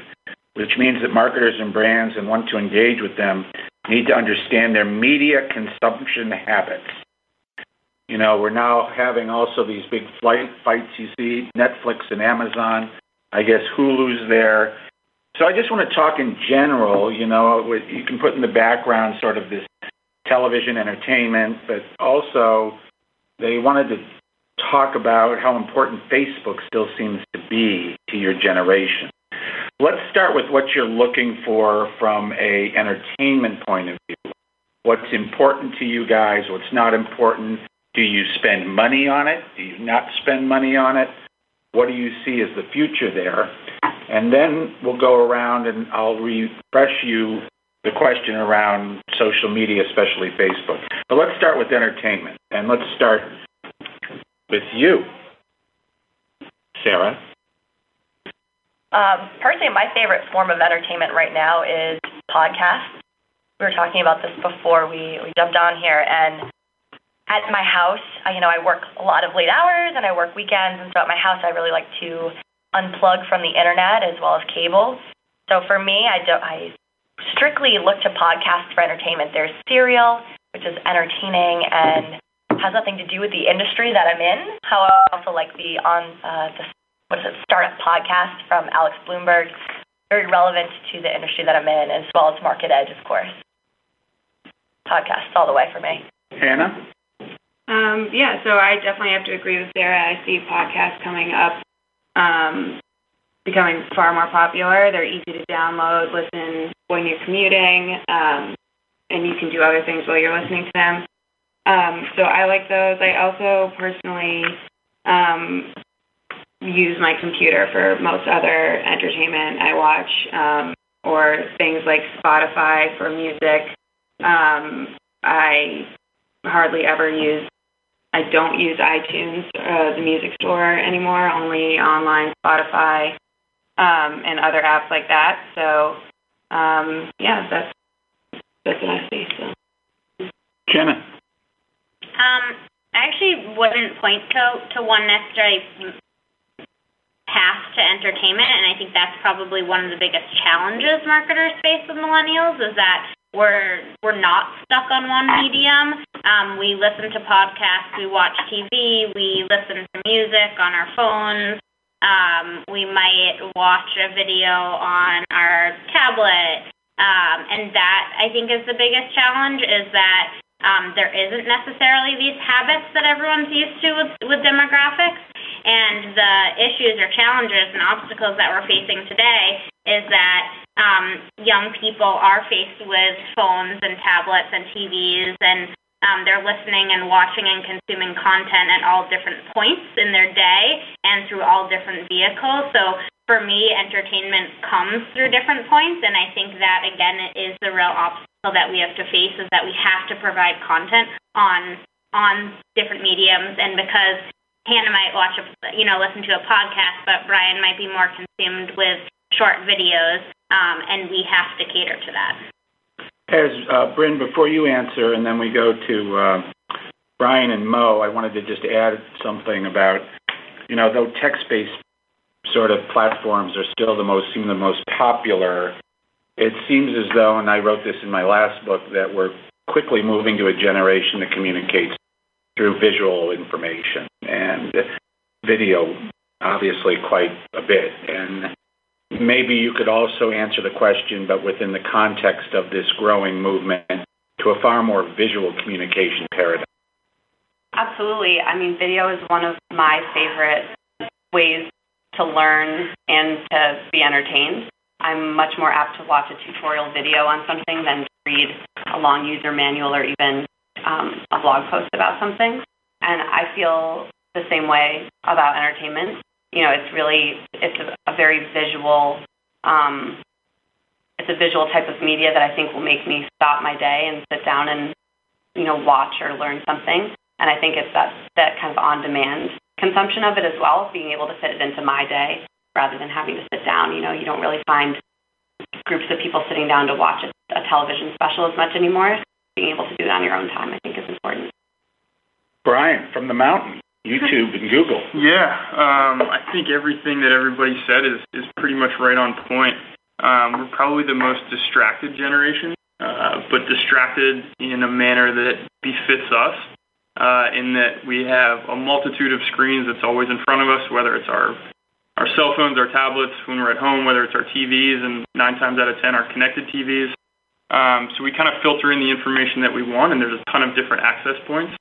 which 0.54 0.76
means 0.78 1.00
that 1.00 1.08
marketers 1.08 1.54
and 1.58 1.72
brands 1.72 2.14
and 2.16 2.28
want 2.28 2.50
to 2.50 2.58
engage 2.58 3.00
with 3.00 3.16
them 3.16 3.46
need 3.88 4.06
to 4.08 4.14
understand 4.14 4.74
their 4.74 4.84
media 4.84 5.48
consumption 5.48 6.30
habits. 6.30 6.84
You 8.08 8.18
know, 8.18 8.38
we're 8.38 8.50
now 8.50 8.88
having 8.94 9.30
also 9.30 9.66
these 9.66 9.82
big 9.90 10.02
flight 10.20 10.50
fights 10.62 10.92
you 10.98 11.08
see, 11.18 11.50
Netflix 11.56 12.00
and 12.10 12.20
Amazon. 12.20 12.90
I 13.32 13.42
guess 13.42 13.62
Hulu's 13.76 14.28
there. 14.28 14.76
So 15.38 15.44
I 15.44 15.52
just 15.52 15.70
want 15.70 15.88
to 15.88 15.94
talk 15.94 16.18
in 16.18 16.36
general, 16.48 17.12
you 17.12 17.26
know, 17.26 17.72
you 17.72 18.04
can 18.04 18.18
put 18.18 18.34
in 18.34 18.40
the 18.42 18.48
background 18.48 19.16
sort 19.20 19.36
of 19.36 19.50
this 19.50 19.66
television 20.26 20.76
entertainment, 20.76 21.56
but 21.66 21.82
also 21.98 22.78
they 23.38 23.58
wanted 23.58 23.88
to 23.88 23.96
talk 24.70 24.94
about 24.94 25.38
how 25.40 25.56
important 25.56 26.02
Facebook 26.10 26.56
still 26.66 26.86
seems 26.98 27.20
to 27.34 27.40
be 27.48 27.96
to 28.10 28.16
your 28.16 28.34
generation. 28.38 29.10
Let's 29.78 30.00
start 30.10 30.34
with 30.34 30.50
what 30.50 30.64
you're 30.74 30.88
looking 30.88 31.38
for 31.44 31.92
from 31.98 32.32
a 32.32 32.72
entertainment 32.76 33.66
point 33.66 33.90
of 33.90 33.98
view. 34.08 34.32
What's 34.84 35.12
important 35.12 35.74
to 35.78 35.84
you 35.84 36.06
guys? 36.06 36.44
What's 36.48 36.72
not 36.72 36.94
important? 36.94 37.60
Do 37.94 38.02
you 38.02 38.24
spend 38.36 38.74
money 38.74 39.08
on 39.08 39.28
it? 39.28 39.42
Do 39.56 39.62
you 39.62 39.78
not 39.78 40.04
spend 40.22 40.48
money 40.48 40.76
on 40.76 40.96
it? 40.96 41.08
What 41.72 41.88
do 41.88 41.94
you 41.94 42.10
see 42.24 42.40
as 42.40 42.48
the 42.56 42.62
future 42.72 43.12
there? 43.12 43.50
And 44.08 44.32
then 44.32 44.74
we'll 44.82 44.98
go 44.98 45.26
around 45.26 45.66
and 45.66 45.86
I'll 45.92 46.16
refresh 46.16 47.04
you 47.04 47.40
the 47.84 47.90
question 47.96 48.34
around 48.34 49.02
social 49.18 49.52
media, 49.52 49.82
especially 49.86 50.30
Facebook. 50.38 50.80
But 51.08 51.16
let's 51.16 51.36
start 51.38 51.58
with 51.58 51.68
entertainment, 51.68 52.36
and 52.50 52.68
let's 52.68 52.82
start 52.96 53.22
with 54.50 54.62
you, 54.74 55.04
Sarah. 56.82 57.18
Um, 58.92 59.28
personally, 59.42 59.74
my 59.74 59.90
favorite 59.94 60.22
form 60.32 60.50
of 60.50 60.60
entertainment 60.60 61.12
right 61.12 61.34
now 61.34 61.62
is 61.62 61.98
podcasts. 62.30 63.02
We 63.58 63.66
were 63.66 63.72
talking 63.72 64.00
about 64.00 64.22
this 64.22 64.32
before 64.40 64.88
we, 64.88 65.18
we 65.24 65.32
jumped 65.36 65.56
on 65.56 65.80
here, 65.80 66.04
and 66.06 66.50
at 67.28 67.50
my 67.50 67.62
house, 67.62 68.04
I, 68.24 68.32
you 68.32 68.40
know, 68.40 68.48
I 68.48 68.62
work 68.62 68.82
a 69.00 69.02
lot 69.02 69.24
of 69.24 69.34
late 69.34 69.48
hours 69.50 69.92
and 69.96 70.06
I 70.06 70.14
work 70.14 70.36
weekends, 70.36 70.78
and 70.78 70.92
so 70.94 71.02
at 71.02 71.08
my 71.08 71.18
house, 71.18 71.42
I 71.42 71.50
really 71.50 71.74
like 71.74 71.86
to 72.00 72.30
unplug 72.74 73.26
from 73.28 73.42
the 73.42 73.50
internet 73.50 74.06
as 74.06 74.14
well 74.22 74.36
as 74.36 74.46
cable. 74.54 74.98
So 75.48 75.62
for 75.66 75.78
me, 75.82 76.06
I 76.06 76.24
don't, 76.24 76.42
I 76.42 76.70
strictly 77.34 77.78
look 77.82 77.98
to 78.02 78.10
podcasts 78.14 78.72
for 78.74 78.82
entertainment. 78.82 79.30
There's 79.32 79.50
Serial, 79.68 80.20
which 80.54 80.62
is 80.62 80.76
entertaining 80.86 81.66
and 81.70 82.20
has 82.50 82.72
nothing 82.72 82.96
to 82.98 83.06
do 83.06 83.20
with 83.20 83.30
the 83.30 83.50
industry 83.50 83.92
that 83.92 84.06
I'm 84.06 84.20
in. 84.20 84.58
However, 84.62 84.92
I 85.10 85.18
also 85.18 85.30
like 85.32 85.52
the 85.56 85.78
on 85.82 86.04
uh, 86.22 86.48
the 86.56 86.64
what 87.08 87.20
is 87.20 87.26
it 87.26 87.34
startup 87.44 87.78
podcast 87.78 88.42
from 88.48 88.66
Alex 88.72 88.96
Blumberg, 89.06 89.46
very 90.10 90.26
relevant 90.26 90.70
to 90.92 91.02
the 91.02 91.10
industry 91.12 91.44
that 91.44 91.54
I'm 91.54 91.68
in, 91.68 91.90
as 91.90 92.04
well 92.14 92.34
as 92.34 92.42
Market 92.42 92.70
Edge, 92.70 92.90
of 92.90 93.02
course. 93.06 93.30
Podcasts 94.88 95.34
all 95.34 95.46
the 95.46 95.52
way 95.52 95.66
for 95.72 95.80
me. 95.80 96.02
Hannah. 96.30 96.86
Um, 97.68 98.10
yeah, 98.12 98.42
so 98.44 98.50
I 98.50 98.76
definitely 98.76 99.14
have 99.14 99.24
to 99.26 99.34
agree 99.34 99.58
with 99.58 99.70
Sarah. 99.76 99.98
I 99.98 100.24
see 100.24 100.38
podcasts 100.50 101.02
coming 101.02 101.32
up, 101.34 101.62
um, 102.14 102.80
becoming 103.44 103.82
far 103.94 104.14
more 104.14 104.30
popular. 104.30 104.90
They're 104.92 105.04
easy 105.06 105.32
to 105.34 105.44
download, 105.50 106.14
listen 106.14 106.72
when 106.86 107.06
you're 107.06 107.22
commuting, 107.24 107.98
um, 108.08 108.54
and 109.10 109.26
you 109.26 109.34
can 109.38 109.50
do 109.50 109.62
other 109.62 109.82
things 109.84 110.06
while 110.06 110.18
you're 110.18 110.38
listening 110.38 110.66
to 110.66 110.70
them. 110.74 111.06
Um, 111.66 112.06
so 112.16 112.22
I 112.22 112.46
like 112.46 112.68
those. 112.68 112.98
I 113.00 113.16
also 113.18 113.74
personally 113.76 114.44
um, 115.04 115.74
use 116.62 116.96
my 117.00 117.14
computer 117.20 117.68
for 117.72 117.98
most 118.00 118.28
other 118.28 118.80
entertainment 118.82 119.60
I 119.60 119.74
watch, 119.74 120.10
um, 120.32 120.74
or 121.04 121.44
things 121.58 121.82
like 121.84 122.00
Spotify 122.22 122.96
for 122.98 123.10
music. 123.10 123.74
Um, 124.20 124.96
I 125.22 125.88
hardly 126.44 126.86
ever 126.86 127.10
use 127.10 127.48
I 128.16 128.30
don't 128.30 128.58
use 128.58 128.78
iTunes, 128.78 129.44
uh, 129.58 129.94
the 129.94 130.00
music 130.02 130.30
store 130.40 130.72
anymore, 130.78 131.28
only 131.30 131.78
online, 131.78 132.32
Spotify, 132.42 133.10
um, 133.76 134.22
and 134.24 134.40
other 134.40 134.62
apps 134.62 134.90
like 134.90 135.08
that. 135.08 135.38
So, 135.54 135.96
um, 136.56 137.10
yeah, 137.20 137.46
that's 137.50 137.72
that's 138.64 138.80
what 138.80 138.90
I 138.90 139.08
see. 139.10 139.26
So, 139.38 140.28
Jenna. 140.72 141.15
Um, 142.16 142.56
I 142.96 143.12
actually 143.12 143.52
wouldn't 143.56 144.00
point 144.00 144.24
to 144.32 144.44
to 144.74 144.82
one 144.82 145.06
necessarily 145.06 145.60
path 147.28 147.60
to 147.76 147.80
entertainment, 147.82 148.48
and 148.48 148.64
I 148.72 148.74
think 148.78 148.96
that's 148.96 149.16
probably 149.20 149.62
one 149.62 149.84
of 149.84 149.90
the 149.90 150.00
biggest 150.00 150.24
challenges 150.40 151.04
marketers 151.04 151.52
face 151.60 151.84
with 151.84 151.98
millennials 152.00 152.56
is 152.56 152.74
that 152.76 153.12
we're 153.36 153.84
we're 154.02 154.18
not 154.18 154.48
stuck 154.64 154.88
on 154.90 155.08
one 155.12 155.28
medium. 155.44 156.00
Um, 156.24 156.58
we 156.58 156.74
listen 156.74 157.12
to 157.12 157.20
podcasts, 157.28 157.92
we 157.98 158.06
watch 158.06 158.32
TV, 158.48 159.12
we 159.14 159.44
listen 159.50 159.84
to 159.84 159.96
music 160.08 160.56
on 160.58 160.72
our 160.72 160.88
phones. 160.96 161.60
Um, 162.00 162.64
we 162.72 162.84
might 162.84 163.40
watch 163.54 163.92
a 164.00 164.14
video 164.14 164.52
on 164.52 165.24
our 165.30 165.76
tablet, 165.92 166.72
um, 166.98 167.38
and 167.50 167.74
that 167.74 168.04
I 168.20 168.32
think 168.32 168.50
is 168.50 168.64
the 168.66 168.74
biggest 168.74 169.14
challenge. 169.14 169.60
Is 169.60 169.92
that 169.92 170.40
um, 170.66 170.92
there 170.98 171.14
isn't 171.14 171.46
necessarily 171.46 172.18
these 172.18 172.34
habits 172.42 172.90
that 172.98 173.06
everyone's 173.06 173.54
used 173.54 173.78
to 173.86 173.94
with, 173.94 174.10
with 174.26 174.42
demographics. 174.42 175.22
And 175.66 176.14
the 176.14 176.34
issues 176.62 176.94
or 176.98 177.10
challenges 177.14 177.74
and 177.74 177.82
obstacles 177.82 178.38
that 178.38 178.50
we're 178.54 178.66
facing 178.70 179.02
today 179.10 179.66
is 179.86 180.02
that 180.10 180.42
um, 180.78 181.26
young 181.42 181.74
people 181.78 182.06
are 182.06 182.46
faced 182.50 182.82
with 182.86 183.16
phones 183.34 183.78
and 183.82 183.98
tablets 183.98 184.50
and 184.54 184.62
TVs, 184.70 185.34
and 185.42 185.74
um, 186.06 186.22
they're 186.22 186.44
listening 186.44 186.94
and 186.94 187.10
watching 187.10 187.46
and 187.50 187.66
consuming 187.66 188.14
content 188.14 188.68
at 188.78 188.86
all 188.86 189.10
different 189.10 189.42
points 189.58 189.90
in 189.98 190.14
their 190.14 190.30
day 190.34 190.62
and 191.02 191.26
through 191.26 191.42
all 191.42 191.66
different 191.66 192.06
vehicles. 192.06 192.70
So 192.70 193.02
for 193.26 193.42
me, 193.42 193.74
entertainment 193.74 194.54
comes 194.70 195.02
through 195.14 195.34
different 195.34 195.66
points, 195.66 195.98
and 196.06 196.14
I 196.14 196.30
think 196.30 196.62
that 196.62 196.86
again 196.86 197.18
is 197.34 197.58
the 197.58 197.74
real 197.74 197.90
obstacle 197.90 198.35
that 198.52 198.70
we 198.70 198.78
have 198.78 198.94
to 198.96 199.04
face 199.10 199.34
is 199.38 199.48
that 199.50 199.64
we 199.64 199.72
have 199.74 200.08
to 200.10 200.14
provide 200.22 200.58
content 200.66 201.08
on 201.34 201.78
on 202.12 202.54
different 202.74 203.02
mediums, 203.02 203.58
and 203.60 203.76
because 203.76 204.20
Hannah 204.66 204.90
might 204.90 205.12
watch 205.14 205.38
a, 205.38 205.44
you 205.76 205.84
know, 205.84 206.00
listen 206.00 206.22
to 206.22 206.34
a 206.34 206.42
podcast, 206.48 207.04
but 207.04 207.26
Brian 207.26 207.60
might 207.60 207.78
be 207.78 207.86
more 207.86 208.08
consumed 208.14 208.72
with 208.76 208.98
short 209.32 209.62
videos, 209.68 210.24
um, 210.50 210.82
and 210.88 211.10
we 211.10 211.22
have 211.28 211.58
to 211.58 211.64
cater 211.72 211.98
to 212.00 212.12
that. 212.12 212.34
As 213.28 213.50
uh, 213.70 213.94
Bryn, 213.94 214.18
before 214.18 214.48
you 214.48 214.66
answer, 214.66 215.12
and 215.12 215.26
then 215.26 215.38
we 215.38 215.50
go 215.50 215.72
to 215.74 216.16
uh, 216.16 216.42
Brian 217.18 217.50
and 217.50 217.68
Mo, 217.68 218.00
I 218.00 218.08
wanted 218.08 218.34
to 218.34 218.42
just 218.42 218.64
add 218.64 218.94
something 219.22 219.66
about, 219.66 220.00
you 220.68 220.76
know, 220.76 220.92
though 220.92 221.10
text-based 221.20 221.82
sort 222.52 222.70
of 222.70 222.78
platforms 222.92 223.56
are 223.56 223.64
still 223.72 223.96
the 223.96 224.04
most 224.04 224.26
seem 224.32 224.46
the 224.46 224.54
most 224.54 224.80
popular. 224.96 225.74
It 226.36 226.52
seems 226.68 226.92
as 226.96 227.10
though, 227.14 227.38
and 227.38 227.48
I 227.48 227.58
wrote 227.58 227.82
this 227.84 227.96
in 228.02 228.10
my 228.10 228.24
last 228.24 228.64
book, 228.66 228.82
that 228.92 229.14
we're 229.14 229.34
quickly 229.68 230.02
moving 230.02 230.36
to 230.36 230.48
a 230.48 230.52
generation 230.52 231.20
that 231.20 231.32
communicates 231.32 231.94
through 232.56 232.78
visual 232.78 233.32
information 233.32 234.06
and 234.22 234.72
video, 235.46 235.94
obviously, 236.40 236.96
quite 237.08 237.32
a 237.54 237.62
bit. 237.62 237.92
And 238.08 238.54
maybe 239.10 239.54
you 239.54 239.72
could 239.72 239.88
also 239.88 240.30
answer 240.30 240.62
the 240.62 240.76
question, 240.76 241.26
but 241.26 241.44
within 241.44 241.72
the 241.72 241.84
context 241.90 242.54
of 242.54 242.70
this 242.70 242.86
growing 242.98 243.40
movement 243.40 244.04
to 244.40 244.50
a 244.50 244.60
far 244.60 244.82
more 244.82 245.02
visual 245.16 245.54
communication 245.62 246.26
paradigm. 246.32 246.64
Absolutely. 247.74 248.40
I 248.40 248.58
mean, 248.58 248.76
video 248.78 249.12
is 249.12 249.20
one 249.28 249.44
of 249.44 249.56
my 249.70 250.00
favorite 250.14 250.74
ways 251.32 251.68
to 252.14 252.24
learn 252.24 252.94
and 253.08 253.38
to 253.50 253.88
be 253.92 254.02
entertained. 254.02 254.70
I'm 255.06 255.38
much 255.38 255.54
more 255.56 255.70
apt 255.70 256.02
to 256.02 256.04
watch 256.10 256.26
a 256.34 256.36
tutorial 256.42 256.90
video 256.90 257.30
on 257.30 257.46
something 257.46 257.86
than 257.86 258.02
to 258.02 258.14
read 258.26 258.50
a 258.90 258.98
long 258.98 259.22
user 259.22 259.54
manual 259.54 259.94
or 259.94 260.02
even 260.02 260.42
um, 260.82 261.22
a 261.30 261.38
blog 261.38 261.70
post 261.70 261.86
about 261.94 262.18
something. 262.18 262.58
And 263.06 263.22
I 263.22 263.54
feel 263.54 264.10
the 264.34 264.42
same 264.50 264.66
way 264.66 265.06
about 265.22 265.54
entertainment. 265.54 266.18
You 266.50 266.66
know, 266.66 266.74
it's 266.74 266.90
really 266.90 267.38
it's 267.54 267.78
a, 267.78 267.94
a 268.10 268.16
very 268.18 268.50
visual 268.50 269.22
um, 269.62 270.18
it's 271.22 271.30
a 271.30 271.38
visual 271.38 271.70
type 271.70 271.86
of 271.86 272.02
media 272.02 272.34
that 272.34 272.42
I 272.42 272.50
think 272.58 272.74
will 272.74 272.82
make 272.82 273.06
me 273.06 273.30
stop 273.38 273.62
my 273.62 273.78
day 273.78 274.10
and 274.10 274.26
sit 274.26 274.44
down 274.44 274.66
and 274.68 274.90
you 275.54 275.62
know 275.62 275.78
watch 275.78 276.18
or 276.18 276.34
learn 276.34 276.66
something. 276.66 277.14
And 277.38 277.46
I 277.46 277.54
think 277.62 277.78
it's 277.78 277.94
that 277.94 278.10
that 278.34 278.58
kind 278.58 278.74
of 278.74 278.78
on 278.82 279.06
demand 279.06 279.54
consumption 279.78 280.24
of 280.24 280.34
it 280.34 280.42
as 280.42 280.58
well, 280.58 280.90
being 280.92 281.12
able 281.12 281.28
to 281.30 281.36
fit 281.38 281.54
it 281.54 281.62
into 281.62 281.84
my 281.84 282.02
day 282.08 282.42
rather 282.76 283.00
than 283.00 283.08
having 283.08 283.40
to 283.40 283.44
sit 283.48 283.64
down. 283.64 283.96
You 283.96 284.04
know, 284.04 284.12
you 284.12 284.28
don't 284.28 284.44
really 284.44 284.60
find 284.68 285.00
groups 285.88 286.04
of 286.12 286.20
people 286.20 286.44
sitting 286.52 286.68
down 286.68 286.86
to 286.92 286.94
watch 286.94 287.24
a, 287.24 287.32
a 287.56 287.64
television 287.72 288.12
special 288.12 288.44
as 288.44 288.56
much 288.56 288.76
anymore 288.76 289.16
being 289.56 289.72
able 289.72 289.88
to 289.88 289.96
do 289.96 290.04
it 290.04 290.12
on 290.12 290.22
your 290.22 290.36
own 290.36 290.48
time, 290.52 290.70
I 290.70 290.78
think, 290.84 291.00
is 291.00 291.08
important. 291.08 291.50
Brian, 292.62 293.08
from 293.12 293.26
the 293.26 293.34
mountain, 293.34 293.80
YouTube 294.06 294.52
and 294.52 294.70
Google. 294.70 295.00
Yeah, 295.16 295.48
um, 295.72 296.22
I 296.28 296.44
think 296.52 296.68
everything 296.68 297.24
that 297.24 297.32
everybody 297.32 297.74
said 297.88 298.04
is, 298.04 298.20
is 298.36 298.44
pretty 298.60 298.76
much 298.76 298.92
right 299.00 299.16
on 299.16 299.32
point. 299.48 299.74
Um, 300.20 300.60
we're 300.60 300.76
probably 300.76 301.04
the 301.04 301.16
most 301.16 301.40
distracted 301.50 302.16
generation, 302.16 302.74
uh, 303.00 303.48
but 303.50 303.64
distracted 303.66 304.44
in 304.60 304.82
a 304.84 304.88
manner 304.88 305.32
that 305.34 305.66
befits 305.82 306.28
us, 306.30 306.56
uh, 307.16 307.48
in 307.56 307.72
that 307.74 308.04
we 308.06 308.28
have 308.28 308.68
a 308.68 308.76
multitude 308.76 309.32
of 309.32 309.40
screens 309.52 309.88
that's 309.88 310.04
always 310.04 310.28
in 310.28 310.38
front 310.44 310.60
of 310.60 310.68
us, 310.68 310.84
whether 310.92 311.16
it's 311.16 311.28
our 311.28 311.56
our 312.16 312.28
cell 312.36 312.54
phones, 312.56 312.78
our 312.78 312.88
tablets 312.88 313.36
when 313.46 313.58
we're 313.58 313.70
at 313.70 313.76
home, 313.76 314.04
whether 314.04 314.24
it's 314.24 314.34
our 314.34 314.44
TVs, 314.44 315.04
and 315.04 315.24
nine 315.34 315.56
times 315.60 315.78
out 315.78 315.88
of 315.88 315.96
ten, 316.00 316.14
our 316.14 316.30
connected 316.32 316.68
TVs. 316.68 317.12
Um, 317.68 318.08
so 318.16 318.24
we 318.24 318.32
kind 318.32 318.48
of 318.48 318.62
filter 318.62 318.92
in 318.92 319.00
the 319.00 319.10
information 319.10 319.60
that 319.62 319.74
we 319.74 319.82
want, 319.82 320.12
and 320.12 320.22
there's 320.22 320.38
a 320.38 320.44
ton 320.50 320.62
of 320.62 320.74
different 320.76 321.02
access 321.02 321.36
points. 321.46 321.74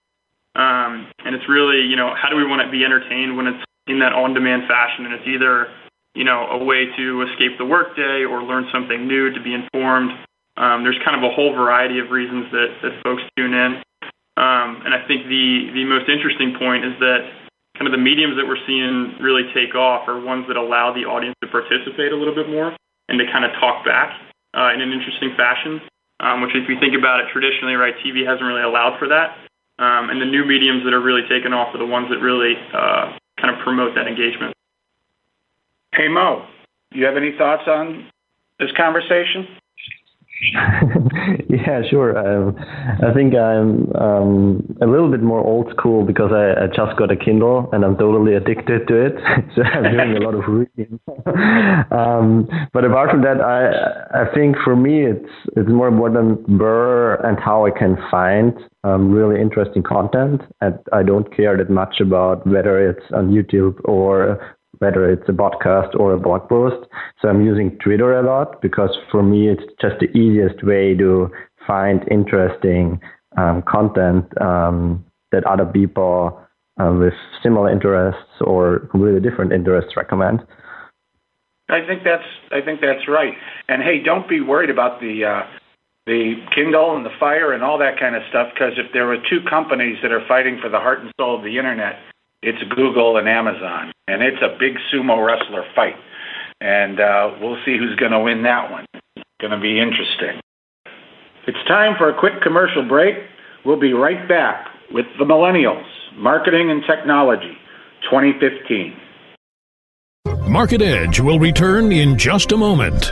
Um, 0.55 1.07
and 1.23 1.35
it's 1.35 1.47
really, 1.47 1.83
you 1.83 1.95
know, 1.95 2.15
how 2.15 2.29
do 2.29 2.35
we 2.35 2.47
want 2.47 2.63
to 2.63 2.71
be 2.71 2.83
entertained 2.83 3.37
when 3.37 3.47
it's 3.47 3.63
in 3.87 3.99
that 3.99 4.13
on-demand 4.13 4.67
fashion, 4.67 5.05
and 5.05 5.13
it's 5.13 5.27
either, 5.27 5.67
you 6.15 6.23
know, 6.23 6.47
a 6.51 6.57
way 6.63 6.87
to 6.97 7.21
escape 7.29 7.59
the 7.59 7.65
workday 7.65 8.25
or 8.25 8.41
learn 8.41 8.65
something 8.73 9.07
new 9.07 9.31
to 9.31 9.41
be 9.43 9.53
informed. 9.53 10.11
Um, 10.57 10.83
there's 10.83 10.97
kind 11.03 11.15
of 11.15 11.23
a 11.23 11.31
whole 11.31 11.53
variety 11.53 11.99
of 11.99 12.09
reasons 12.09 12.49
that, 12.51 12.71
that 12.81 13.03
folks 13.03 13.21
tune 13.37 13.53
in. 13.53 13.83
Um, 14.35 14.83
and 14.83 14.91
I 14.91 15.05
think 15.07 15.27
the, 15.27 15.71
the 15.75 15.85
most 15.85 16.09
interesting 16.09 16.55
point 16.57 16.83
is 16.83 16.95
that 16.99 17.44
kind 17.77 17.87
of 17.87 17.91
the 17.91 18.01
mediums 18.01 18.35
that 18.37 18.47
we're 18.47 18.61
seeing 18.65 19.15
really 19.19 19.43
take 19.53 19.75
off 19.75 20.07
are 20.07 20.19
ones 20.19 20.47
that 20.47 20.57
allow 20.57 20.93
the 20.93 21.03
audience 21.05 21.35
to 21.43 21.47
participate 21.47 22.11
a 22.11 22.15
little 22.15 22.35
bit 22.35 22.49
more 22.49 22.75
and 23.09 23.19
to 23.19 23.25
kind 23.31 23.45
of 23.45 23.51
talk 23.59 23.85
back 23.85 24.15
uh, 24.55 24.71
in 24.73 24.81
an 24.81 24.91
interesting 24.91 25.35
fashion. 25.35 25.81
um, 26.19 26.41
which 26.41 26.55
if 26.55 26.69
you 26.69 26.79
think 26.79 26.95
about 26.97 27.19
it 27.19 27.27
traditionally, 27.31 27.75
right, 27.75 27.93
TV 28.05 28.25
hasn't 28.25 28.43
really 28.45 28.63
allowed 28.63 28.97
for 28.99 29.07
that. 29.09 29.35
Um, 29.77 30.09
and 30.09 30.21
the 30.21 30.25
new 30.25 30.45
mediums 30.45 30.83
that 30.85 30.93
are 30.93 31.01
really 31.01 31.27
taking 31.27 31.51
off 31.51 31.75
are 31.75 31.77
the 31.77 31.85
ones 31.85 32.07
that 32.09 32.19
really 32.19 32.55
uh, 32.73 33.17
kind 33.39 33.51
of 33.51 33.59
promote 33.63 33.95
that 33.95 34.07
engagement. 34.07 34.53
Hey 35.93 36.07
Mo, 36.07 36.47
do 36.91 36.99
you 36.99 37.05
have 37.05 37.17
any 37.17 37.35
thoughts 37.37 37.63
on 37.67 38.09
this 38.59 38.71
conversation? 38.77 39.47
yeah, 41.49 41.81
sure. 41.89 42.17
Um, 42.17 42.55
I 43.01 43.13
think 43.13 43.35
I'm 43.35 43.91
um, 43.95 44.77
a 44.81 44.85
little 44.85 45.09
bit 45.09 45.21
more 45.21 45.39
old 45.39 45.71
school 45.71 46.05
because 46.05 46.31
I, 46.33 46.65
I, 46.65 46.67
just 46.67 46.97
got 46.97 47.09
a 47.09 47.15
Kindle 47.15 47.69
and 47.71 47.85
I'm 47.85 47.97
totally 47.97 48.35
addicted 48.35 48.87
to 48.87 49.05
it. 49.05 49.13
so 49.55 49.63
I'm 49.63 49.83
doing 49.83 50.17
a 50.17 50.19
lot 50.19 50.35
of 50.35 50.43
reading. 50.47 50.99
um, 51.91 52.49
but 52.73 52.83
apart 52.83 53.11
from 53.11 53.21
that, 53.21 53.39
I 53.39 54.23
I 54.23 54.33
think 54.33 54.57
for 54.63 54.75
me 54.75 55.05
it's 55.05 55.29
it's 55.55 55.69
more 55.69 55.87
important 55.87 56.47
where 56.49 57.15
and 57.25 57.39
how 57.39 57.65
I 57.65 57.71
can 57.71 57.97
find 58.11 58.53
um, 58.83 59.11
really 59.11 59.41
interesting 59.41 59.83
content. 59.83 60.41
And 60.59 60.77
I 60.91 61.03
don't 61.03 61.33
care 61.35 61.55
that 61.57 61.69
much 61.69 62.01
about 62.01 62.45
whether 62.45 62.89
it's 62.89 63.05
on 63.13 63.31
YouTube 63.31 63.79
or 63.85 64.57
whether 64.79 65.09
it's 65.09 65.27
a 65.29 65.31
podcast 65.31 65.95
or 65.99 66.13
a 66.13 66.19
blog 66.19 66.47
post. 66.47 66.87
So 67.21 67.27
I'm 67.29 67.45
using 67.45 67.77
Twitter 67.79 68.17
a 68.17 68.23
lot 68.23 68.61
because 68.61 68.95
for 69.11 69.23
me 69.23 69.49
it's 69.49 69.63
just 69.81 69.95
the 69.99 70.09
easiest 70.17 70.63
way 70.63 70.95
to 70.95 71.29
find 71.65 72.05
interesting 72.09 72.99
um, 73.37 73.63
content 73.67 74.25
um, 74.41 75.03
that 75.31 75.45
other 75.45 75.65
people 75.65 76.39
uh, 76.79 76.93
with 76.97 77.13
similar 77.41 77.69
interests 77.71 78.41
or 78.41 78.79
completely 78.91 79.21
different 79.21 79.53
interests 79.53 79.95
recommend. 79.95 80.41
I 81.69 81.85
think 81.85 82.03
that's 82.03 82.27
I 82.51 82.61
think 82.61 82.79
that's 82.81 83.07
right. 83.07 83.33
And 83.67 83.81
hey, 83.81 84.03
don't 84.03 84.29
be 84.29 84.39
worried 84.41 84.69
about 84.69 84.99
the 84.99 85.25
uh, 85.25 85.41
the 86.05 86.35
Kindle 86.53 86.95
and 86.95 87.05
the 87.05 87.15
Fire 87.19 87.53
and 87.53 87.63
all 87.63 87.79
that 87.79 87.99
kind 87.99 88.15
of 88.15 88.21
stuff 88.29 88.49
because 88.53 88.73
if 88.77 88.93
there 88.93 89.07
were 89.07 89.17
two 89.29 89.41
companies 89.49 89.97
that 90.03 90.11
are 90.11 90.25
fighting 90.27 90.59
for 90.61 90.69
the 90.69 90.77
heart 90.77 90.99
and 90.99 91.11
soul 91.19 91.37
of 91.37 91.43
the 91.43 91.57
internet, 91.57 91.95
it's 92.45 92.61
Google 92.75 93.17
and 93.17 93.27
Amazon, 93.27 93.91
and 94.07 94.21
it's 94.21 94.41
a 94.41 94.55
big 94.59 94.77
sumo 94.93 95.25
wrestler 95.25 95.65
fight. 95.75 95.95
And 96.61 96.99
uh, 96.99 97.31
we'll 97.41 97.57
see 97.65 97.75
who's 97.77 97.95
going 97.95 98.11
to 98.11 98.19
win 98.19 98.43
that 98.43 98.71
one. 98.71 98.85
It's 99.15 99.25
going 99.41 99.51
to 99.51 99.59
be 99.59 99.79
interesting. 99.79 100.39
It's 101.47 101.67
time 101.67 101.95
for 101.97 102.09
a 102.09 102.19
quick 102.19 102.41
commercial 102.43 102.87
break. 102.87 103.15
We'll 103.65 103.79
be 103.79 103.93
right 103.93 104.29
back 104.29 104.67
with 104.91 105.05
the 105.17 105.25
Millennials, 105.25 105.85
Marketing 106.15 106.69
and 106.69 106.83
Technology 106.87 107.57
2015. 108.03 108.95
Market 110.47 110.83
Edge 110.83 111.19
will 111.19 111.39
return 111.39 111.91
in 111.91 112.17
just 112.17 112.51
a 112.51 112.57
moment. 112.57 113.11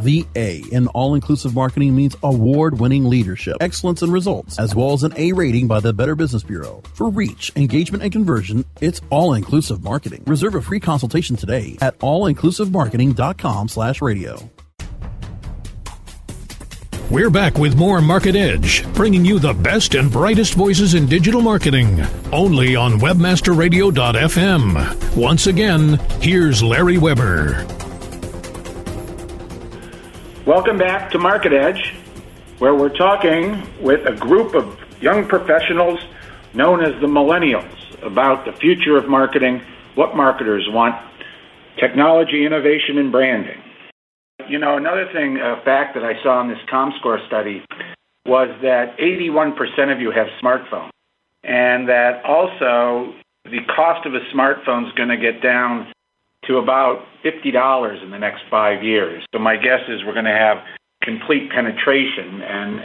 The 0.00 0.26
A 0.34 0.64
in 0.72 0.88
All 0.88 1.14
Inclusive 1.14 1.54
Marketing 1.54 1.94
means 1.94 2.16
award 2.22 2.80
winning 2.80 3.04
leadership, 3.04 3.58
excellence, 3.60 4.00
and 4.00 4.10
results, 4.10 4.58
as 4.58 4.74
well 4.74 4.94
as 4.94 5.02
an 5.02 5.12
A 5.18 5.32
rating 5.32 5.68
by 5.68 5.80
the 5.80 5.92
Better 5.92 6.14
Business 6.14 6.42
Bureau. 6.42 6.82
For 6.94 7.10
reach, 7.10 7.52
engagement, 7.54 8.02
and 8.02 8.10
conversion, 8.10 8.64
it's 8.80 9.02
All 9.10 9.34
Inclusive 9.34 9.84
Marketing. 9.84 10.22
Reserve 10.26 10.54
a 10.54 10.62
free 10.62 10.80
consultation 10.80 11.36
today 11.36 11.76
at 11.82 11.98
allinclusivemarketing.com 11.98 13.68
slash 13.68 14.00
radio. 14.00 14.50
We're 17.10 17.28
back 17.28 17.58
with 17.58 17.76
more 17.76 18.00
Market 18.00 18.36
Edge, 18.36 18.90
bringing 18.94 19.22
you 19.24 19.38
the 19.38 19.52
best 19.52 19.96
and 19.96 20.10
brightest 20.10 20.54
voices 20.54 20.94
in 20.94 21.04
digital 21.06 21.42
marketing, 21.42 22.00
only 22.32 22.74
on 22.74 22.92
webmasterradio.fm. 23.00 25.16
Once 25.16 25.46
again, 25.46 25.98
here's 26.20 26.62
Larry 26.62 26.96
Weber. 26.96 27.66
Welcome 30.50 30.78
back 30.78 31.12
to 31.12 31.18
Market 31.20 31.52
Edge, 31.52 31.94
where 32.58 32.74
we're 32.74 32.96
talking 32.96 33.62
with 33.80 34.04
a 34.04 34.16
group 34.16 34.56
of 34.56 34.76
young 35.00 35.28
professionals 35.28 36.00
known 36.54 36.82
as 36.84 37.00
the 37.00 37.06
Millennials 37.06 37.72
about 38.04 38.44
the 38.44 38.52
future 38.54 38.96
of 38.96 39.08
marketing, 39.08 39.62
what 39.94 40.16
marketers 40.16 40.66
want, 40.70 40.96
technology, 41.78 42.44
innovation, 42.44 42.98
and 42.98 43.12
branding. 43.12 43.62
You 44.48 44.58
know, 44.58 44.76
another 44.76 45.08
thing, 45.12 45.36
a 45.36 45.62
fact 45.64 45.94
that 45.94 46.02
I 46.02 46.20
saw 46.20 46.40
in 46.40 46.48
this 46.48 46.58
ComScore 46.68 47.24
study 47.28 47.62
was 48.26 48.48
that 48.62 48.98
81% 48.98 49.54
of 49.92 50.00
you 50.00 50.10
have 50.10 50.26
smartphones, 50.42 50.90
and 51.44 51.88
that 51.88 52.24
also 52.24 53.14
the 53.44 53.60
cost 53.76 54.04
of 54.04 54.14
a 54.14 54.20
smartphone 54.34 54.88
is 54.88 54.92
going 54.94 55.10
to 55.10 55.16
get 55.16 55.40
down 55.44 55.92
to 56.50 56.58
about 56.58 57.06
$50 57.24 58.02
in 58.02 58.10
the 58.10 58.18
next 58.18 58.42
five 58.50 58.82
years. 58.82 59.24
So 59.32 59.38
my 59.38 59.56
guess 59.56 59.82
is 59.88 60.04
we're 60.04 60.14
going 60.14 60.24
to 60.24 60.32
have 60.32 60.58
complete 61.00 61.50
penetration, 61.50 62.42
and 62.42 62.84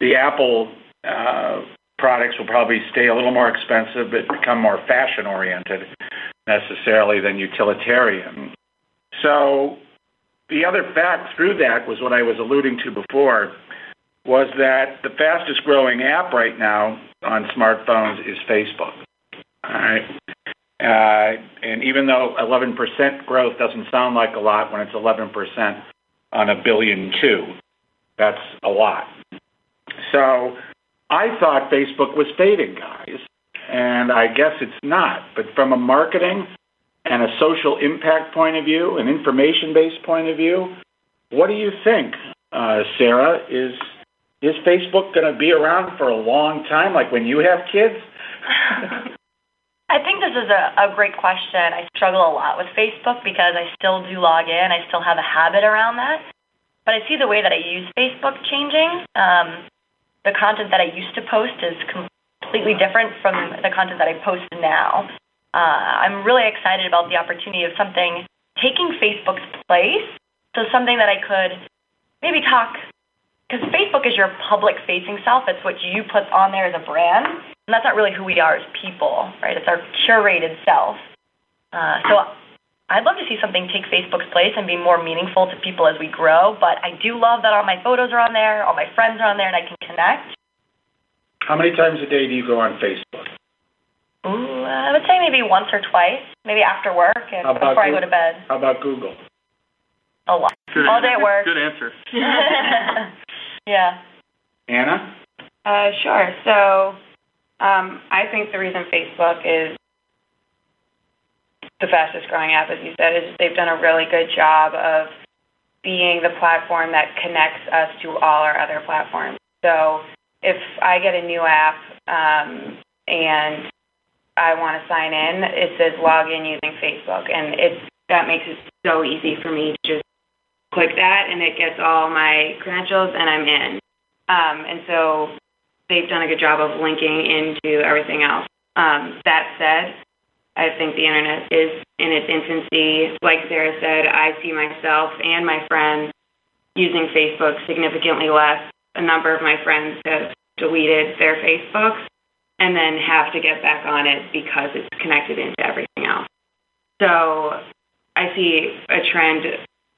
the 0.00 0.16
Apple 0.16 0.72
uh, 1.04 1.62
products 1.98 2.36
will 2.38 2.46
probably 2.46 2.82
stay 2.90 3.06
a 3.06 3.14
little 3.14 3.30
more 3.30 3.48
expensive 3.48 4.10
but 4.10 4.26
become 4.28 4.60
more 4.60 4.78
fashion 4.88 5.26
oriented 5.26 5.86
necessarily 6.46 7.20
than 7.20 7.38
utilitarian. 7.38 8.52
So 9.22 9.78
the 10.48 10.64
other 10.64 10.82
fact 10.92 11.34
through 11.36 11.58
that 11.58 11.88
was 11.88 12.00
what 12.00 12.12
I 12.12 12.22
was 12.22 12.38
alluding 12.38 12.80
to 12.84 12.90
before 12.90 13.52
was 14.24 14.48
that 14.58 15.00
the 15.04 15.10
fastest 15.10 15.62
growing 15.62 16.02
app 16.02 16.32
right 16.32 16.58
now 16.58 17.00
on 17.22 17.44
smartphones 17.56 18.20
is 18.28 18.36
Facebook. 18.48 18.92
All 19.64 19.72
right. 19.72 20.02
Uh, 20.78 21.40
and 21.62 21.82
even 21.82 22.06
though 22.06 22.36
11% 22.38 23.24
growth 23.24 23.58
doesn't 23.58 23.86
sound 23.90 24.14
like 24.14 24.36
a 24.36 24.40
lot 24.40 24.70
when 24.70 24.82
it's 24.82 24.92
11% 24.92 25.82
on 26.32 26.50
a 26.50 26.62
billion 26.62 27.12
two, 27.20 27.44
that's 28.18 28.40
a 28.62 28.68
lot. 28.68 29.04
So 30.12 30.56
I 31.08 31.36
thought 31.40 31.70
Facebook 31.70 32.16
was 32.16 32.26
fading, 32.36 32.74
guys, 32.74 33.18
and 33.70 34.12
I 34.12 34.26
guess 34.26 34.52
it's 34.60 34.78
not. 34.82 35.22
But 35.34 35.46
from 35.54 35.72
a 35.72 35.76
marketing 35.76 36.46
and 37.04 37.22
a 37.22 37.28
social 37.40 37.78
impact 37.78 38.34
point 38.34 38.56
of 38.56 38.64
view, 38.64 38.98
an 38.98 39.08
information 39.08 39.72
based 39.72 40.02
point 40.04 40.28
of 40.28 40.36
view, 40.36 40.74
what 41.30 41.46
do 41.46 41.54
you 41.54 41.70
think, 41.84 42.14
uh, 42.52 42.82
Sarah? 42.98 43.38
Is 43.48 43.72
is 44.42 44.54
Facebook 44.66 45.14
going 45.14 45.32
to 45.32 45.38
be 45.38 45.52
around 45.52 45.96
for 45.96 46.08
a 46.08 46.16
long 46.16 46.64
time, 46.68 46.92
like 46.92 47.10
when 47.10 47.24
you 47.24 47.38
have 47.38 47.60
kids? 47.72 47.94
I 49.88 50.02
think 50.02 50.18
this 50.18 50.34
is 50.34 50.50
a, 50.50 50.90
a 50.90 50.94
great 50.94 51.16
question. 51.16 51.72
I 51.72 51.86
struggle 51.94 52.20
a 52.20 52.32
lot 52.34 52.58
with 52.58 52.66
Facebook 52.74 53.22
because 53.22 53.54
I 53.54 53.70
still 53.78 54.02
do 54.02 54.18
log 54.18 54.50
in. 54.50 54.72
I 54.74 54.82
still 54.88 55.02
have 55.02 55.18
a 55.18 55.22
habit 55.22 55.62
around 55.62 55.96
that. 55.96 56.22
But 56.84 56.94
I 56.94 57.06
see 57.06 57.16
the 57.16 57.26
way 57.26 57.42
that 57.42 57.52
I 57.52 57.62
use 57.62 57.86
Facebook 57.94 58.34
changing. 58.50 59.06
Um, 59.14 59.70
the 60.26 60.34
content 60.34 60.70
that 60.74 60.82
I 60.82 60.90
used 60.90 61.14
to 61.14 61.22
post 61.30 61.54
is 61.62 61.78
completely 61.86 62.74
different 62.74 63.14
from 63.22 63.34
the 63.62 63.70
content 63.70 63.98
that 64.02 64.10
I 64.10 64.18
post 64.26 64.46
now. 64.58 65.06
Uh, 65.54 66.02
I'm 66.02 66.26
really 66.26 66.46
excited 66.46 66.86
about 66.86 67.08
the 67.08 67.16
opportunity 67.16 67.62
of 67.62 67.70
something 67.78 68.26
taking 68.58 68.98
Facebook's 68.98 69.46
place. 69.66 70.06
So 70.54 70.66
something 70.72 70.98
that 70.98 71.08
I 71.08 71.22
could 71.22 71.54
maybe 72.22 72.42
talk, 72.42 72.74
because 73.48 73.62
Facebook 73.70 74.02
is 74.06 74.18
your 74.18 74.34
public 74.50 74.74
facing 74.86 75.18
self. 75.22 75.44
It's 75.46 75.62
what 75.62 75.78
you 75.78 76.02
put 76.10 76.26
on 76.34 76.50
there 76.50 76.66
as 76.66 76.74
a 76.74 76.82
brand. 76.82 77.26
And 77.26 77.70
that's 77.70 77.86
not 77.86 77.94
really 77.94 78.10
who 78.10 78.24
we 78.24 78.38
are 78.42 78.58
as 78.58 78.66
people, 78.74 79.30
right? 79.42 79.56
It's 79.56 79.66
our 79.70 79.78
curated 80.02 80.58
self. 80.66 80.98
Uh, 81.72 82.02
so 82.10 82.14
I'd 82.90 83.06
love 83.06 83.18
to 83.18 83.26
see 83.30 83.38
something 83.38 83.70
take 83.70 83.86
Facebook's 83.86 84.26
place 84.34 84.54
and 84.58 84.66
be 84.66 84.76
more 84.76 85.02
meaningful 85.02 85.46
to 85.46 85.56
people 85.62 85.86
as 85.86 85.94
we 85.98 86.10
grow. 86.10 86.58
But 86.58 86.82
I 86.82 86.98
do 86.98 87.18
love 87.18 87.42
that 87.42 87.54
all 87.54 87.62
my 87.62 87.78
photos 87.82 88.10
are 88.10 88.22
on 88.22 88.34
there, 88.34 88.66
all 88.66 88.74
my 88.74 88.90
friends 88.94 89.22
are 89.22 89.30
on 89.30 89.38
there, 89.38 89.46
and 89.46 89.54
I 89.54 89.62
can 89.62 89.78
connect. 89.82 90.34
How 91.46 91.54
many 91.54 91.70
times 91.70 92.02
a 92.02 92.10
day 92.10 92.26
do 92.26 92.34
you 92.34 92.46
go 92.46 92.58
on 92.58 92.78
Facebook? 92.82 93.30
Ooh, 94.26 94.66
I 94.66 94.90
would 94.90 95.06
say 95.06 95.22
maybe 95.22 95.46
once 95.46 95.70
or 95.70 95.78
twice, 95.90 96.22
maybe 96.44 96.62
after 96.62 96.90
work 96.90 97.30
and 97.30 97.46
before 97.54 97.78
I 97.78 97.94
go 97.94 98.00
to 98.02 98.10
bed. 98.10 98.42
How 98.48 98.58
about 98.58 98.82
Google? 98.82 99.14
A 100.26 100.34
lot. 100.34 100.54
Good 100.74 100.86
all 100.86 100.98
answer. 100.98 101.06
day 101.06 101.14
at 101.14 101.22
work. 101.22 101.46
Good 101.46 101.58
answer. 101.58 101.94
yeah. 103.66 103.98
Anna? 104.68 105.14
Uh, 105.64 105.90
sure. 106.02 106.34
So 106.44 106.94
um, 107.64 108.00
I 108.10 108.26
think 108.30 108.52
the 108.52 108.58
reason 108.58 108.84
Facebook 108.92 109.40
is 109.44 109.76
the 111.80 111.86
fastest 111.88 112.28
growing 112.28 112.52
app, 112.52 112.70
as 112.70 112.78
you 112.82 112.92
said, 112.98 113.16
is 113.16 113.34
they've 113.38 113.56
done 113.56 113.68
a 113.68 113.80
really 113.80 114.04
good 114.10 114.28
job 114.34 114.72
of 114.74 115.08
being 115.82 116.22
the 116.22 116.30
platform 116.38 116.90
that 116.92 117.14
connects 117.22 117.62
us 117.72 117.90
to 118.02 118.10
all 118.18 118.42
our 118.42 118.58
other 118.58 118.82
platforms. 118.86 119.38
So 119.62 120.00
if 120.42 120.56
I 120.82 120.98
get 120.98 121.14
a 121.14 121.22
new 121.22 121.42
app 121.42 121.76
um, 122.08 122.78
and 123.06 123.70
I 124.36 124.54
want 124.54 124.80
to 124.80 124.88
sign 124.88 125.12
in, 125.12 125.44
it 125.44 125.70
says 125.78 125.92
log 126.02 126.30
in 126.30 126.44
using 126.44 126.76
Facebook, 126.82 127.32
and 127.32 127.54
it's 127.58 127.80
that 128.08 128.26
makes 128.26 128.44
it 128.46 128.58
so 128.86 129.02
easy 129.02 129.36
for 129.42 129.50
me 129.50 129.74
to 129.84 129.94
just 129.94 130.04
click 130.72 130.90
that, 130.96 131.28
and 131.30 131.42
it 131.42 131.56
gets 131.58 131.80
all 131.82 132.10
my 132.10 132.56
credentials, 132.60 133.14
and 133.14 133.30
I'm 133.30 133.46
in. 133.46 133.80
Um, 134.28 134.64
and 134.66 134.80
so 134.86 135.28
they've 135.88 136.08
done 136.08 136.22
a 136.22 136.28
good 136.28 136.40
job 136.40 136.60
of 136.60 136.80
linking 136.80 137.26
into 137.26 137.80
everything 137.84 138.22
else. 138.22 138.46
Um, 138.74 139.20
that 139.24 139.56
said, 139.58 139.94
I 140.56 140.76
think 140.76 140.96
the 140.96 141.06
internet 141.06 141.52
is 141.52 141.82
in 141.98 142.12
its 142.12 142.26
infancy. 142.28 143.16
Like 143.22 143.46
Sarah 143.48 143.76
said, 143.80 144.06
I 144.08 144.32
see 144.42 144.52
myself 144.52 145.12
and 145.22 145.46
my 145.46 145.64
friends 145.68 146.12
using 146.74 147.08
Facebook 147.14 147.64
significantly 147.66 148.28
less. 148.28 148.70
A 148.96 149.02
number 149.02 149.34
of 149.34 149.42
my 149.42 149.56
friends 149.62 150.00
have 150.06 150.32
deleted 150.56 151.18
their 151.18 151.36
Facebooks 151.36 152.06
and 152.58 152.74
then 152.74 152.96
have 152.96 153.32
to 153.32 153.40
get 153.40 153.60
back 153.62 153.84
on 153.84 154.06
it 154.06 154.32
because 154.32 154.70
it's 154.74 154.88
connected 155.00 155.38
into 155.38 155.60
everything 155.60 156.06
else. 156.06 156.26
So 157.00 157.60
I 158.16 158.34
see 158.34 158.78
a 158.88 159.00
trend 159.12 159.44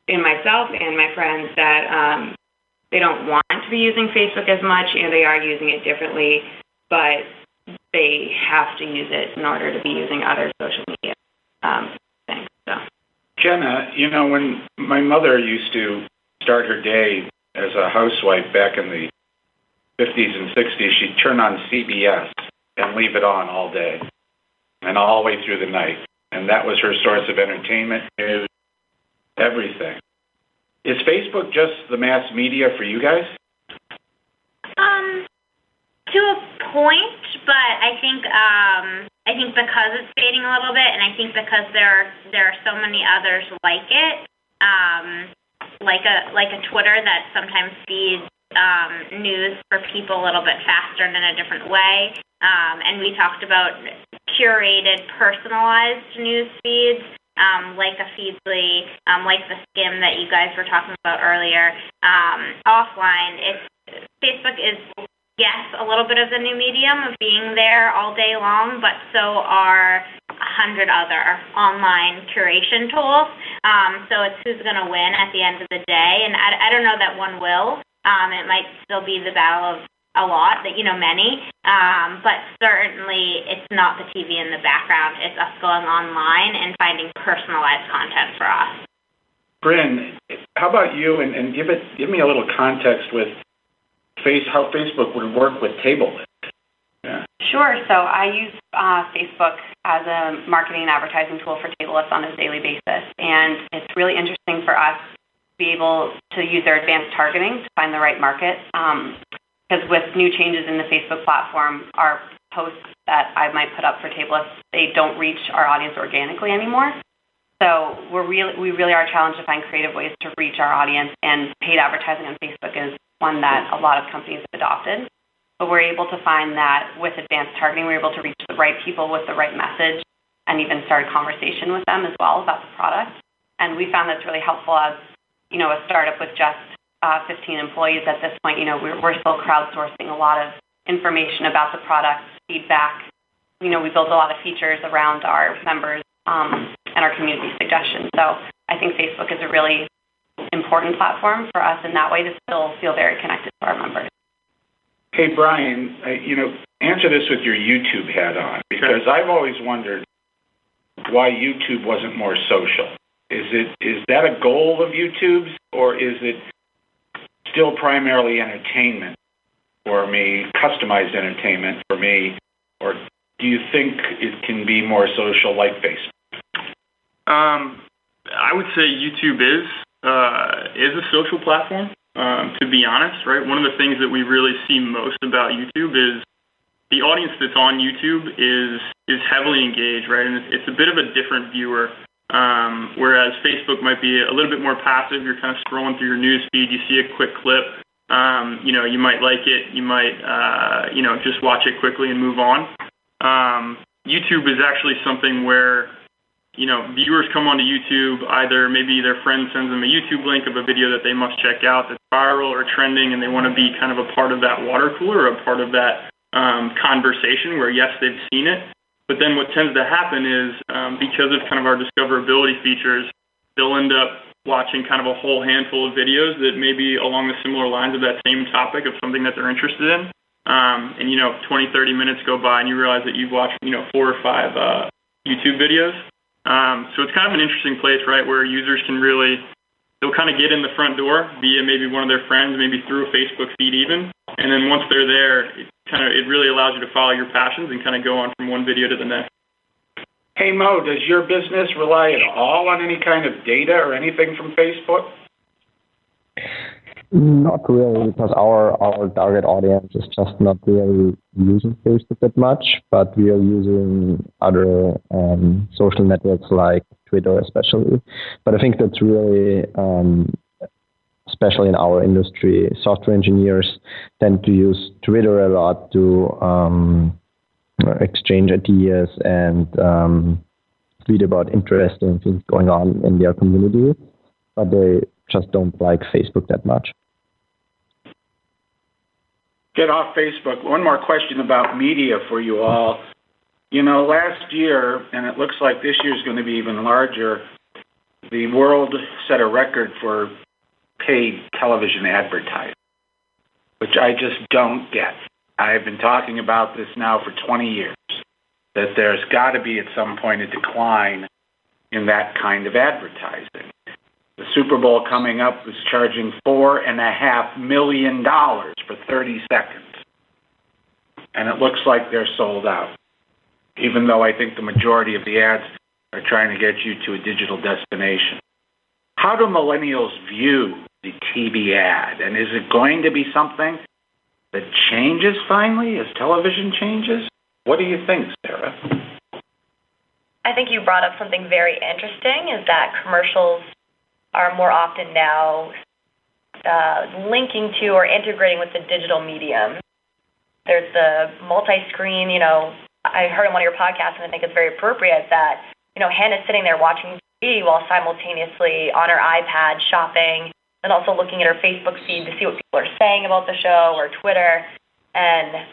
in 0.09 0.23
myself 0.23 0.71
and 0.73 0.97
my 0.97 1.13
friends 1.15 1.51
that 1.57 1.85
um, 1.93 2.35
they 2.91 2.99
don't 2.99 3.27
want 3.27 3.45
to 3.51 3.71
be 3.71 3.79
using 3.79 4.09
Facebook 4.09 4.49
as 4.49 4.63
much 4.63 4.87
and 4.97 5.13
they 5.13 5.25
are 5.25 5.41
using 5.41 5.69
it 5.69 5.85
differently, 5.85 6.41
but 6.89 7.29
they 7.93 8.33
have 8.49 8.77
to 8.79 8.85
use 8.85 9.09
it 9.11 9.37
in 9.37 9.45
order 9.45 9.73
to 9.77 9.83
be 9.83 9.91
using 9.91 10.23
other 10.23 10.51
social 10.61 10.85
media 10.89 11.15
um, 11.63 11.97
things. 12.27 12.49
So. 12.67 12.75
Jenna, 13.39 13.93
you 13.95 14.11
know, 14.11 14.27
when 14.27 14.67
my 14.79 15.01
mother 15.01 15.39
used 15.39 15.73
to 15.75 16.07
start 16.43 16.67
her 16.67 16.81
day 16.81 17.29
as 17.55 17.75
a 17.77 17.91
housewife 17.91 18.53
back 18.53 18.79
in 18.79 18.89
the 18.89 19.09
50s 20.01 20.35
and 20.35 20.51
60s, 20.57 20.91
she'd 20.99 21.17
turn 21.23 21.41
on 21.41 21.59
CBS 21.71 22.33
and 22.77 22.97
leave 22.97 23.17
it 23.17 23.25
on 23.25 23.49
all 23.49 23.73
day 23.73 24.01
and 24.83 24.97
all 24.97 25.23
the 25.23 25.27
way 25.27 25.45
through 25.45 25.59
the 25.59 25.71
night. 25.71 25.99
And 26.33 26.49
that 26.49 26.65
was 26.65 26.79
her 26.81 26.95
source 27.03 27.29
of 27.29 27.39
entertainment, 27.39 28.05
news, 28.19 28.49
everything. 29.41 29.99
Is 30.85 30.97
Facebook 31.03 31.53
just 31.53 31.75
the 31.91 31.97
mass 31.97 32.33
media 32.35 32.69
for 32.77 32.85
you 32.85 33.03
guys? 33.03 33.25
Um, 34.79 35.27
to 36.13 36.19
a 36.19 36.37
point, 36.73 37.23
but 37.45 37.71
I 37.83 37.99
think 38.01 38.25
um, 38.25 38.87
I 39.27 39.37
think 39.37 39.53
because 39.53 39.91
it's 40.01 40.13
fading 40.17 40.45
a 40.45 40.53
little 40.57 40.73
bit, 40.73 40.89
and 40.89 41.03
I 41.03 41.13
think 41.17 41.35
because 41.35 41.67
there 41.73 41.89
are 41.89 42.07
there 42.33 42.47
are 42.49 42.59
so 42.65 42.73
many 42.81 43.05
others 43.05 43.45
like 43.61 43.85
it, 43.91 44.17
um, 44.65 45.29
like 45.85 46.07
a 46.07 46.33
like 46.33 46.49
a 46.49 46.63
Twitter 46.71 46.97
that 46.97 47.29
sometimes 47.35 47.77
feeds 47.85 48.25
um, 48.57 49.21
news 49.21 49.59
for 49.69 49.83
people 49.93 50.17
a 50.17 50.25
little 50.25 50.43
bit 50.43 50.57
faster 50.65 51.05
and 51.05 51.17
in 51.17 51.25
a 51.25 51.37
different 51.37 51.69
way. 51.69 52.15
Um, 52.41 52.81
and 52.81 53.01
we 53.01 53.13
talked 53.19 53.43
about 53.43 53.77
curated, 54.39 55.03
personalized 55.19 56.07
news 56.17 56.49
feeds, 56.63 57.05
um, 57.39 57.79
like 57.79 57.97
a 58.03 58.09
Feedly, 58.19 58.85
um, 59.07 59.25
like 59.25 59.47
the 59.49 59.57
skim 59.71 60.03
that 60.03 60.19
you 60.19 60.27
guys 60.29 60.51
were 60.59 60.67
talking 60.67 60.95
about 61.03 61.23
earlier. 61.23 61.73
Um, 62.03 62.59
offline, 62.67 63.39
it's 63.39 63.65
Facebook 64.23 64.59
is 64.59 64.79
yes 65.39 65.63
a 65.79 65.85
little 65.87 66.05
bit 66.05 66.19
of 66.19 66.29
the 66.31 66.39
new 66.39 66.59
medium 66.59 67.07
of 67.07 67.15
being 67.23 67.55
there 67.55 67.95
all 67.95 68.15
day 68.15 68.35
long, 68.35 68.83
but 68.83 68.99
so 69.15 69.41
are 69.47 70.03
a 70.29 70.51
hundred 70.59 70.91
other 70.91 71.39
online 71.55 72.27
curation 72.35 72.91
tools. 72.91 73.31
Um, 73.63 74.07
so 74.11 74.27
it's 74.27 74.39
who's 74.45 74.61
going 74.67 74.79
to 74.79 74.91
win 74.91 75.11
at 75.15 75.31
the 75.33 75.43
end 75.43 75.63
of 75.63 75.69
the 75.71 75.81
day, 75.87 76.15
and 76.27 76.35
I, 76.35 76.69
I 76.69 76.71
don't 76.75 76.85
know 76.85 76.99
that 76.99 77.17
one 77.17 77.41
will. 77.41 77.81
Um, 78.05 78.33
it 78.33 78.47
might 78.47 78.67
still 78.85 79.05
be 79.05 79.23
the 79.23 79.33
battle 79.33 79.79
of 79.79 79.89
a 80.19 80.27
lot, 80.27 80.67
that 80.67 80.77
you 80.77 80.85
know 80.85 80.99
many, 80.99 81.41
um, 81.65 82.21
but 82.27 82.43
certainly 82.61 83.47
it's 83.47 83.67
not 83.71 83.97
the 83.97 84.07
TV 84.11 84.37
in 84.43 84.51
the 84.51 84.63
background. 84.63 85.17
It's 85.23 85.39
us 85.39 85.55
going 85.63 85.87
online 85.87 86.59
and 86.59 86.75
finding 86.79 87.11
personalized 87.23 87.87
content 87.91 88.35
for 88.37 88.51
us. 88.51 88.89
Bryn, 89.63 90.19
how 90.57 90.69
about 90.69 90.95
you? 90.95 91.21
And, 91.21 91.35
and 91.35 91.55
give 91.55 91.69
it 91.69 91.83
give 91.97 92.11
me 92.11 92.21
a 92.21 92.27
little 92.27 92.47
context 92.57 93.11
with 93.13 93.29
face 94.25 94.47
how 94.53 94.71
Facebook 94.75 95.15
would 95.15 95.35
work 95.35 95.61
with 95.63 95.73
TableList. 95.85 96.27
Yeah. 97.05 97.25
Sure. 97.51 97.79
So 97.87 97.95
I 97.95 98.27
use 98.27 98.55
uh, 98.73 99.05
Facebook 99.15 99.57
as 99.85 100.07
a 100.07 100.49
marketing 100.49 100.83
and 100.83 100.91
advertising 100.91 101.39
tool 101.45 101.59
for 101.63 101.71
TableList 101.81 102.11
on 102.13 102.25
a 102.25 102.37
daily 102.37 102.61
basis, 102.61 103.05
and 103.19 103.67
it's 103.73 103.87
really 103.97 104.17
interesting 104.17 104.63
for 104.65 104.77
us 104.77 104.99
to 104.99 105.57
be 105.59 105.71
able 105.71 106.13
to 106.33 106.43
use 106.43 106.65
their 106.65 106.79
advanced 106.81 107.15
targeting 107.17 107.63
to 107.63 107.69
find 107.75 107.95
the 107.95 107.99
right 107.99 108.21
market. 108.21 108.59
Because 109.69 109.85
with 109.91 110.17
new 110.17 110.33
changes 110.33 110.65
in 110.67 110.79
the 110.79 110.89
Facebook 110.89 111.25
platform, 111.25 111.85
our 111.95 112.21
posts 112.53 112.81
that 113.07 113.33
I 113.37 113.53
might 113.53 113.69
put 113.77 113.85
up 113.85 114.01
for 114.01 114.09
TableList, 114.09 114.49
they 114.73 114.89
don't 114.95 115.19
reach 115.19 115.39
our 115.53 115.67
audience 115.67 115.95
organically 115.97 116.51
anymore. 116.51 116.93
So 117.61 117.99
we're 118.11 118.27
really, 118.27 118.59
we 118.59 118.71
really 118.71 118.95
are 118.95 119.07
challenged 119.13 119.39
to 119.39 119.45
find 119.45 119.63
creative 119.69 119.95
ways 119.95 120.15
to 120.23 120.33
reach 120.39 120.57
our 120.59 120.73
audience, 120.73 121.11
and 121.23 121.53
paid 121.61 121.77
advertising 121.77 122.25
on 122.25 122.37
Facebook 122.41 122.73
is 122.73 122.97
one 123.19 123.41
that 123.43 123.69
a 123.75 123.79
lot 123.83 124.03
of 124.03 124.11
companies 124.11 124.41
have 124.41 124.61
adopted. 124.61 125.09
But 125.59 125.69
we're 125.69 125.83
able 125.83 126.07
to 126.07 126.23
find 126.23 126.55
that 126.55 126.95
with 127.03 127.19
advanced 127.19 127.59
targeting, 127.59 127.85
we're 127.85 127.99
able 127.99 128.15
to 128.15 128.23
reach 128.23 128.39
the 128.49 128.55
right 128.55 128.79
people 128.85 129.11
with 129.11 129.27
the 129.27 129.35
right 129.35 129.53
message 129.53 130.01
and 130.47 130.63
even 130.63 130.87
start 130.87 131.09
a 131.09 131.11
conversation 131.11 131.75
with 131.75 131.85
them 131.85 132.07
as 132.07 132.15
well 132.21 132.43
about 132.43 132.63
the 132.63 132.71
product. 132.79 133.11
And 133.59 133.77
we 133.77 133.91
found 133.91 134.09
that's 134.09 134.25
really 134.25 134.41
helpful 134.41 134.79
as, 134.79 134.95
you 135.51 135.59
know, 135.59 135.75
a 135.75 135.83
startup 135.87 136.15
with 136.23 136.31
just 136.39 136.78
uh, 137.03 137.27
15 137.27 137.59
employees 137.59 138.03
at 138.07 138.21
this 138.21 138.37
point. 138.43 138.59
You 138.59 138.65
know, 138.65 138.79
we're, 138.81 139.01
we're 139.01 139.19
still 139.21 139.39
crowdsourcing 139.43 140.11
a 140.11 140.17
lot 140.17 140.45
of 140.45 140.53
information 140.89 141.47
about 141.47 141.73
the 141.73 141.79
product, 141.87 142.23
feedback. 142.49 143.11
You 143.61 143.71
know, 143.71 143.81
we 143.81 143.91
build 143.91 144.09
a 144.09 144.17
lot 144.17 144.31
of 144.31 144.37
features 144.43 144.79
around 144.85 145.25
our 145.25 145.57
members 145.65 146.03
um, 146.27 146.75
and 146.95 147.05
our 147.05 147.15
community 147.17 147.51
suggestions. 147.61 148.11
So 148.15 148.39
I 148.69 148.79
think 148.79 148.95
Facebook 148.95 149.33
is 149.33 149.39
a 149.43 149.49
really 149.49 149.87
important 150.53 150.97
platform 150.97 151.49
for 151.53 151.63
us 151.63 151.85
in 151.85 151.95
that 151.95 152.11
way 152.11 152.23
to 152.23 152.33
still 152.43 152.75
feel 152.81 152.95
very 152.95 153.21
connected 153.21 153.51
to 153.61 153.67
our 153.67 153.79
members. 153.79 154.09
Hey, 155.13 155.35
Brian, 155.35 155.97
uh, 156.07 156.11
you 156.11 156.37
know, 156.37 156.55
answer 156.81 157.09
this 157.09 157.29
with 157.29 157.41
your 157.41 157.57
YouTube 157.57 158.13
hat 158.15 158.37
on 158.37 158.63
because 158.71 159.03
okay. 159.03 159.11
I've 159.11 159.29
always 159.29 159.57
wondered 159.61 160.05
why 161.11 161.31
YouTube 161.31 161.85
wasn't 161.85 162.17
more 162.17 162.37
social. 162.49 162.95
Is 163.31 163.47
it 163.53 163.75
is 163.81 164.05
that 164.09 164.25
a 164.25 164.39
goal 164.41 164.83
of 164.83 164.93
YouTube's 164.93 165.57
or 165.73 165.95
is 165.95 166.17
it 166.23 166.37
still 167.53 167.77
primarily 167.77 168.41
entertainment 168.41 169.17
for 169.85 170.07
me, 170.07 170.45
customized 170.57 171.15
entertainment 171.17 171.83
for 171.89 171.99
me, 171.99 172.39
or 172.81 172.95
do 173.39 173.47
you 173.47 173.59
think 173.73 173.95
it 174.21 174.43
can 174.45 174.67
be 174.67 174.85
more 174.85 175.09
social 175.17 175.57
like 175.57 175.73
Facebook? 175.83 176.13
Um, 177.27 177.83
I 178.27 178.53
would 178.53 178.67
say 178.75 178.83
YouTube 178.83 179.41
is 179.41 179.67
uh, 180.03 180.73
is 180.77 180.95
a 180.95 181.05
social 181.13 181.39
platform. 181.43 181.91
Um, 182.17 182.57
to 182.61 182.69
be 182.69 182.85
honest, 182.85 183.25
right, 183.27 183.47
one 183.47 183.59
of 183.59 183.71
the 183.71 183.79
things 183.79 183.99
that 184.01 184.09
we 184.09 184.23
really 184.23 184.55
see 184.67 184.81
most 184.81 185.19
about 185.23 185.53
YouTube 185.53 185.95
is 185.95 186.23
the 186.91 187.03
audience 187.03 187.33
that's 187.41 187.57
on 187.57 187.79
YouTube 187.79 188.27
is 188.35 188.81
is 189.07 189.21
heavily 189.31 189.65
engaged, 189.65 190.09
right, 190.09 190.27
and 190.27 190.37
it's, 190.37 190.61
it's 190.61 190.69
a 190.69 190.77
bit 190.77 190.89
of 190.89 190.97
a 190.97 191.15
different 191.15 191.53
viewer. 191.53 191.91
Um, 192.31 192.93
whereas 192.99 193.33
Facebook 193.41 193.83
might 193.83 194.03
be 194.03 194.21
a 194.21 194.33
little 194.33 194.51
bit 194.51 194.61
more 194.61 194.77
passive. 194.77 195.23
You're 195.23 195.41
kind 195.41 195.57
of 195.57 195.63
scrolling 195.65 195.97
through 195.97 196.09
your 196.09 196.21
news 196.21 196.47
feed, 196.53 196.71
you 196.71 196.79
see 196.89 197.01
a 197.01 197.17
quick 197.17 197.31
clip, 197.41 197.65
um, 198.11 198.61
you 198.65 198.73
know, 198.73 198.85
you 198.85 198.99
might 198.99 199.21
like 199.21 199.45
it, 199.47 199.73
you 199.73 199.83
might, 199.83 200.17
uh, 200.25 200.93
you 200.95 201.03
know, 201.03 201.17
just 201.23 201.43
watch 201.43 201.67
it 201.67 201.81
quickly 201.81 202.11
and 202.11 202.21
move 202.21 202.39
on. 202.39 202.69
Um, 203.21 203.79
YouTube 204.07 204.49
is 204.49 204.61
actually 204.65 204.95
something 205.05 205.45
where, 205.45 205.91
you 206.57 206.67
know, 206.67 206.91
viewers 206.95 207.27
come 207.33 207.47
onto 207.47 207.63
YouTube, 207.63 208.25
either 208.29 208.69
maybe 208.69 209.01
their 209.01 209.23
friend 209.23 209.49
sends 209.53 209.71
them 209.71 209.83
a 209.83 209.87
YouTube 209.87 210.25
link 210.25 210.47
of 210.49 210.57
a 210.57 210.65
video 210.65 210.91
that 210.91 211.05
they 211.05 211.13
must 211.13 211.39
check 211.41 211.65
out 211.65 211.87
that's 211.89 212.01
viral 212.13 212.49
or 212.49 212.65
trending, 212.75 213.13
and 213.13 213.23
they 213.23 213.29
want 213.29 213.47
to 213.47 213.55
be 213.55 213.77
kind 213.79 213.93
of 213.93 213.99
a 213.99 214.11
part 214.13 214.33
of 214.33 214.41
that 214.41 214.65
water 214.65 214.97
cooler 214.99 215.29
or 215.29 215.37
a 215.37 215.45
part 215.45 215.61
of 215.61 215.73
that 215.73 216.11
um, 216.33 216.73
conversation 216.81 217.59
where, 217.59 217.71
yes, 217.71 217.93
they've 218.01 218.21
seen 218.33 218.49
it. 218.49 218.65
But 219.09 219.17
then 219.17 219.41
what 219.41 219.49
tends 219.57 219.73
to 219.73 219.85
happen 219.89 220.29
is 220.29 220.53
um, 220.69 221.01
because 221.01 221.33
of 221.33 221.41
kind 221.49 221.57
of 221.57 221.65
our 221.65 221.81
discoverability 221.81 222.61
features, 222.63 223.09
they'll 223.57 223.75
end 223.75 223.91
up 223.91 224.21
watching 224.45 224.85
kind 224.85 225.01
of 225.01 225.09
a 225.09 225.17
whole 225.17 225.43
handful 225.43 225.89
of 225.89 225.97
videos 225.97 226.37
that 226.45 226.61
may 226.61 226.77
be 226.77 226.97
along 226.97 227.29
the 227.29 227.37
similar 227.43 227.67
lines 227.67 227.97
of 227.97 228.05
that 228.05 228.21
same 228.25 228.45
topic 228.53 228.85
of 228.85 228.93
something 229.01 229.25
that 229.25 229.33
they're 229.35 229.51
interested 229.51 229.89
in. 229.89 230.13
Um, 230.49 230.97
and, 231.01 231.11
you 231.13 231.17
know, 231.17 231.37
20, 231.49 231.69
30 231.73 231.93
minutes 231.93 232.21
go 232.25 232.41
by 232.41 232.61
and 232.61 232.69
you 232.69 232.77
realize 232.77 233.05
that 233.05 233.17
you've 233.17 233.33
watched, 233.33 233.57
you 233.61 233.73
know, 233.73 233.85
four 233.93 234.09
or 234.09 234.17
five 234.23 234.57
uh, 234.57 234.89
YouTube 235.29 235.61
videos. 235.61 235.93
Um, 236.49 236.89
so 236.97 237.05
it's 237.05 237.13
kind 237.13 237.29
of 237.29 237.37
an 237.37 237.45
interesting 237.45 237.77
place, 237.81 238.01
right, 238.09 238.25
where 238.25 238.45
users 238.45 238.81
can 238.89 238.97
really, 238.97 239.37
they'll 240.01 240.17
kind 240.17 240.33
of 240.33 240.41
get 240.41 240.53
in 240.53 240.65
the 240.65 240.73
front 240.73 240.97
door 240.97 241.29
via 241.41 241.61
maybe 241.61 241.85
one 241.85 242.01
of 242.01 242.09
their 242.09 242.25
friends, 242.25 242.57
maybe 242.57 242.81
through 242.89 243.09
a 243.09 243.11
Facebook 243.13 243.53
feed 243.61 243.77
even. 243.77 244.09
And 244.39 244.53
then 244.53 244.71
once 244.71 244.85
they're 244.89 245.07
there, 245.07 245.51
it 245.59 245.67
kind 245.91 246.07
of, 246.07 246.13
it 246.13 246.27
really 246.29 246.49
allows 246.49 246.75
you 246.75 246.81
to 246.87 246.93
follow 246.95 247.11
your 247.11 247.29
passions 247.31 247.71
and 247.71 247.83
kind 247.83 247.97
of 247.97 248.05
go 248.05 248.19
on 248.19 248.33
from 248.37 248.49
one 248.49 248.65
video 248.65 248.89
to 248.89 248.97
the 248.97 249.05
next. 249.05 249.31
Hey 250.37 250.53
Mo, 250.53 250.79
does 250.87 251.03
your 251.07 251.23
business 251.23 251.69
rely 251.77 252.13
at 252.13 252.23
all 252.23 252.69
on 252.69 252.81
any 252.81 253.01
kind 253.05 253.27
of 253.27 253.45
data 253.45 253.73
or 253.73 253.93
anything 253.93 254.37
from 254.37 254.55
Facebook? 254.55 255.11
Not 257.11 257.69
really, 257.69 258.13
because 258.13 258.31
our 258.37 258.81
our 258.83 259.09
target 259.09 259.45
audience 259.45 259.91
is 259.95 260.05
just 260.15 260.39
not 260.41 260.59
really 260.67 261.17
using 261.35 261.75
Facebook 261.85 262.21
that 262.21 262.37
much, 262.37 262.65
but 262.91 263.17
we 263.17 263.31
are 263.31 263.43
using 263.43 264.31
other 264.43 265.01
um, 265.11 265.69
social 265.75 266.05
networks 266.05 266.47
like 266.51 266.85
Twitter, 267.07 267.39
especially. 267.41 268.01
But 268.45 268.55
I 268.55 268.59
think 268.59 268.77
that's 268.79 269.01
really, 269.01 269.65
um, 269.75 270.35
especially 271.41 271.69
in 271.69 271.77
our 271.77 272.03
industry, 272.03 272.69
software 272.83 273.15
engineers 273.15 273.79
tend 274.21 274.43
to 274.45 274.51
use 274.51 274.91
Twitter 275.05 275.45
a 275.45 275.49
lot 275.49 275.91
to 275.93 276.31
um, 276.41 277.19
exchange 278.01 278.51
ideas 278.51 279.09
and 279.25 279.79
um, 279.79 280.45
read 281.09 281.23
about 281.23 281.53
interesting 281.55 282.19
things 282.19 282.43
going 282.49 282.69
on 282.69 283.05
in 283.05 283.19
their 283.21 283.33
community, 283.33 283.95
but 284.57 284.71
they 284.71 285.01
just 285.31 285.51
don't 285.53 285.81
like 285.81 286.01
Facebook 286.13 286.49
that 286.49 286.67
much. 286.67 286.91
Get 289.77 289.91
off 289.91 290.17
Facebook. 290.17 290.65
One 290.65 290.83
more 290.83 290.99
question 291.05 291.39
about 291.39 291.77
media 291.77 292.19
for 292.29 292.41
you 292.41 292.63
all. 292.63 293.01
You 293.71 293.83
know, 293.83 294.07
last 294.07 294.53
year, 294.53 295.07
and 295.13 295.25
it 295.27 295.39
looks 295.39 295.55
like 295.61 295.83
this 295.83 295.95
year 296.03 296.17
is 296.17 296.25
going 296.25 296.37
to 296.37 296.43
be 296.43 296.53
even 296.53 296.83
larger, 296.83 297.47
the 298.33 298.47
world 298.49 298.93
set 299.29 299.41
a 299.41 299.47
record 299.47 299.91
for 300.01 300.31
paid 301.05 301.41
television 301.59 302.07
advertising, 302.07 302.75
which 303.79 303.97
I 304.01 304.13
just 304.13 304.49
don't 304.51 304.91
get. 304.93 305.15
I've 305.59 305.85
been 305.85 305.99
talking 305.99 306.39
about 306.39 306.77
this 306.77 306.89
now 306.97 307.21
for 307.25 307.33
20 307.47 307.71
years, 307.71 307.97
that 308.75 308.95
there's 308.97 309.25
got 309.33 309.53
to 309.53 309.63
be 309.63 309.79
at 309.79 309.87
some 309.95 310.17
point 310.21 310.41
a 310.41 310.47
decline 310.47 311.27
in 311.91 312.07
that 312.07 312.35
kind 312.41 312.67
of 312.67 312.77
advertising. 312.77 313.71
The 314.37 314.45
Super 314.55 314.79
Bowl 314.79 315.05
coming 315.09 315.41
up 315.41 315.67
is 315.67 315.75
charging 315.91 316.33
four 316.45 316.79
and 316.79 317.01
a 317.01 317.11
half 317.11 317.59
million 317.59 318.23
dollars 318.23 318.75
for 318.87 318.97
30 319.09 319.41
seconds. 319.51 319.85
And 321.35 321.49
it 321.49 321.57
looks 321.59 321.81
like 321.87 322.11
they're 322.11 322.29
sold 322.37 322.67
out, 322.67 322.97
even 323.77 324.07
though 324.07 324.23
I 324.23 324.33
think 324.33 324.55
the 324.55 324.63
majority 324.63 325.17
of 325.17 325.25
the 325.25 325.41
ads 325.41 325.65
are 326.13 326.23
trying 326.27 326.57
to 326.57 326.59
get 326.59 326.81
you 326.85 326.95
to 327.07 327.15
a 327.15 327.19
digital 327.19 327.61
destination. 327.61 328.39
How 329.17 329.35
do 329.35 329.45
millennials 329.47 330.15
view 330.29 330.85
the 331.03 331.13
TV 331.35 331.77
ad? 331.77 332.21
And 332.21 332.37
is 332.37 332.49
it 332.51 332.71
going 332.71 333.03
to 333.03 333.11
be 333.11 333.25
something 333.33 333.79
that 334.53 334.63
changes 334.91 335.37
finally 335.49 335.99
as 335.99 336.07
television 336.17 336.73
changes? 336.79 337.29
What 337.65 337.79
do 337.79 337.85
you 337.85 338.05
think, 338.07 338.29
Sarah? 338.45 338.75
I 340.45 340.55
think 340.55 340.71
you 340.71 340.81
brought 340.81 341.05
up 341.05 341.13
something 341.19 341.47
very 341.49 341.75
interesting 341.77 342.49
is 342.57 342.65
that 342.67 342.95
commercials 343.05 343.63
are 344.33 344.55
more 344.57 344.71
often 344.71 345.13
now 345.13 345.73
uh, 346.65 347.29
linking 347.29 347.73
to 347.81 347.89
or 347.89 348.07
integrating 348.07 348.59
with 348.59 348.73
the 348.73 348.81
digital 348.89 349.21
medium. 349.21 349.77
There's 350.65 350.93
the 350.93 351.33
multi-screen, 351.45 352.31
you 352.31 352.39
know, 352.39 352.75
I 353.05 353.29
heard 353.29 353.47
on 353.47 353.53
one 353.53 353.63
of 353.63 353.69
your 353.69 353.77
podcasts 353.77 354.17
and 354.17 354.25
I 354.25 354.29
think 354.29 354.43
it's 354.43 354.53
very 354.53 354.75
appropriate 354.75 355.27
that, 355.31 355.63
you 355.97 356.01
know, 356.01 356.09
Hannah's 356.09 356.45
sitting 356.47 356.65
there 356.65 356.77
watching 356.77 357.19
TV 357.43 357.65
while 357.65 357.85
simultaneously 357.89 358.93
on 358.93 359.09
her 359.09 359.21
iPad 359.21 359.81
shopping 359.91 360.53
and 360.83 360.93
also 360.93 361.15
looking 361.15 361.43
at 361.43 361.47
her 361.51 361.59
Facebook 361.59 361.99
feed 362.07 362.25
to 362.27 362.33
see 362.39 362.47
what 362.47 362.57
people 362.57 362.79
are 362.79 362.93
saying 362.99 363.27
about 363.27 363.47
the 363.47 363.57
show 363.59 363.95
or 363.99 364.11
Twitter. 364.21 364.63
And 365.15 365.67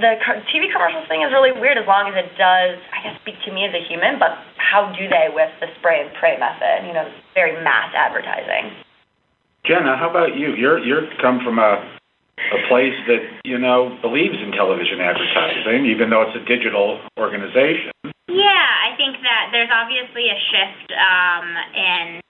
the 0.00 0.16
TV 0.48 0.72
commercials 0.72 1.06
thing 1.08 1.22
is 1.22 1.30
really 1.30 1.52
weird 1.52 1.76
as 1.76 1.86
long 1.86 2.08
as 2.08 2.16
it 2.16 2.32
does, 2.40 2.80
I 2.90 3.04
guess, 3.04 3.20
speak 3.20 3.36
to 3.44 3.52
me 3.52 3.68
as 3.68 3.74
a 3.76 3.82
human, 3.84 4.18
but 4.18 4.32
how 4.56 4.90
do 4.96 5.04
they 5.06 5.28
with 5.28 5.52
the 5.60 5.68
spray 5.78 6.00
and 6.00 6.10
pray 6.18 6.40
method? 6.40 6.88
You 6.88 6.94
know, 6.96 7.06
very 7.36 7.52
mass 7.62 7.92
advertising. 7.92 8.72
Jenna, 9.64 9.96
how 9.96 10.10
about 10.10 10.36
you? 10.36 10.52
You're 10.56 10.78
you're 10.78 11.08
come 11.20 11.40
from 11.44 11.58
a 11.58 11.80
a 12.52 12.60
place 12.68 12.96
that 13.08 13.22
you 13.44 13.56
know 13.56 13.96
believes 14.02 14.36
in 14.40 14.52
television 14.52 15.00
advertising, 15.00 15.86
even 15.86 16.10
though 16.10 16.22
it's 16.28 16.36
a 16.36 16.44
digital 16.44 17.00
organization. 17.16 17.92
Yeah, 18.28 18.66
I 18.84 18.96
think 18.96 19.22
that 19.22 19.48
there's 19.52 19.70
obviously 19.72 20.28
a 20.28 20.38
shift 20.50 20.88
um, 20.92 21.46
in 21.76 22.20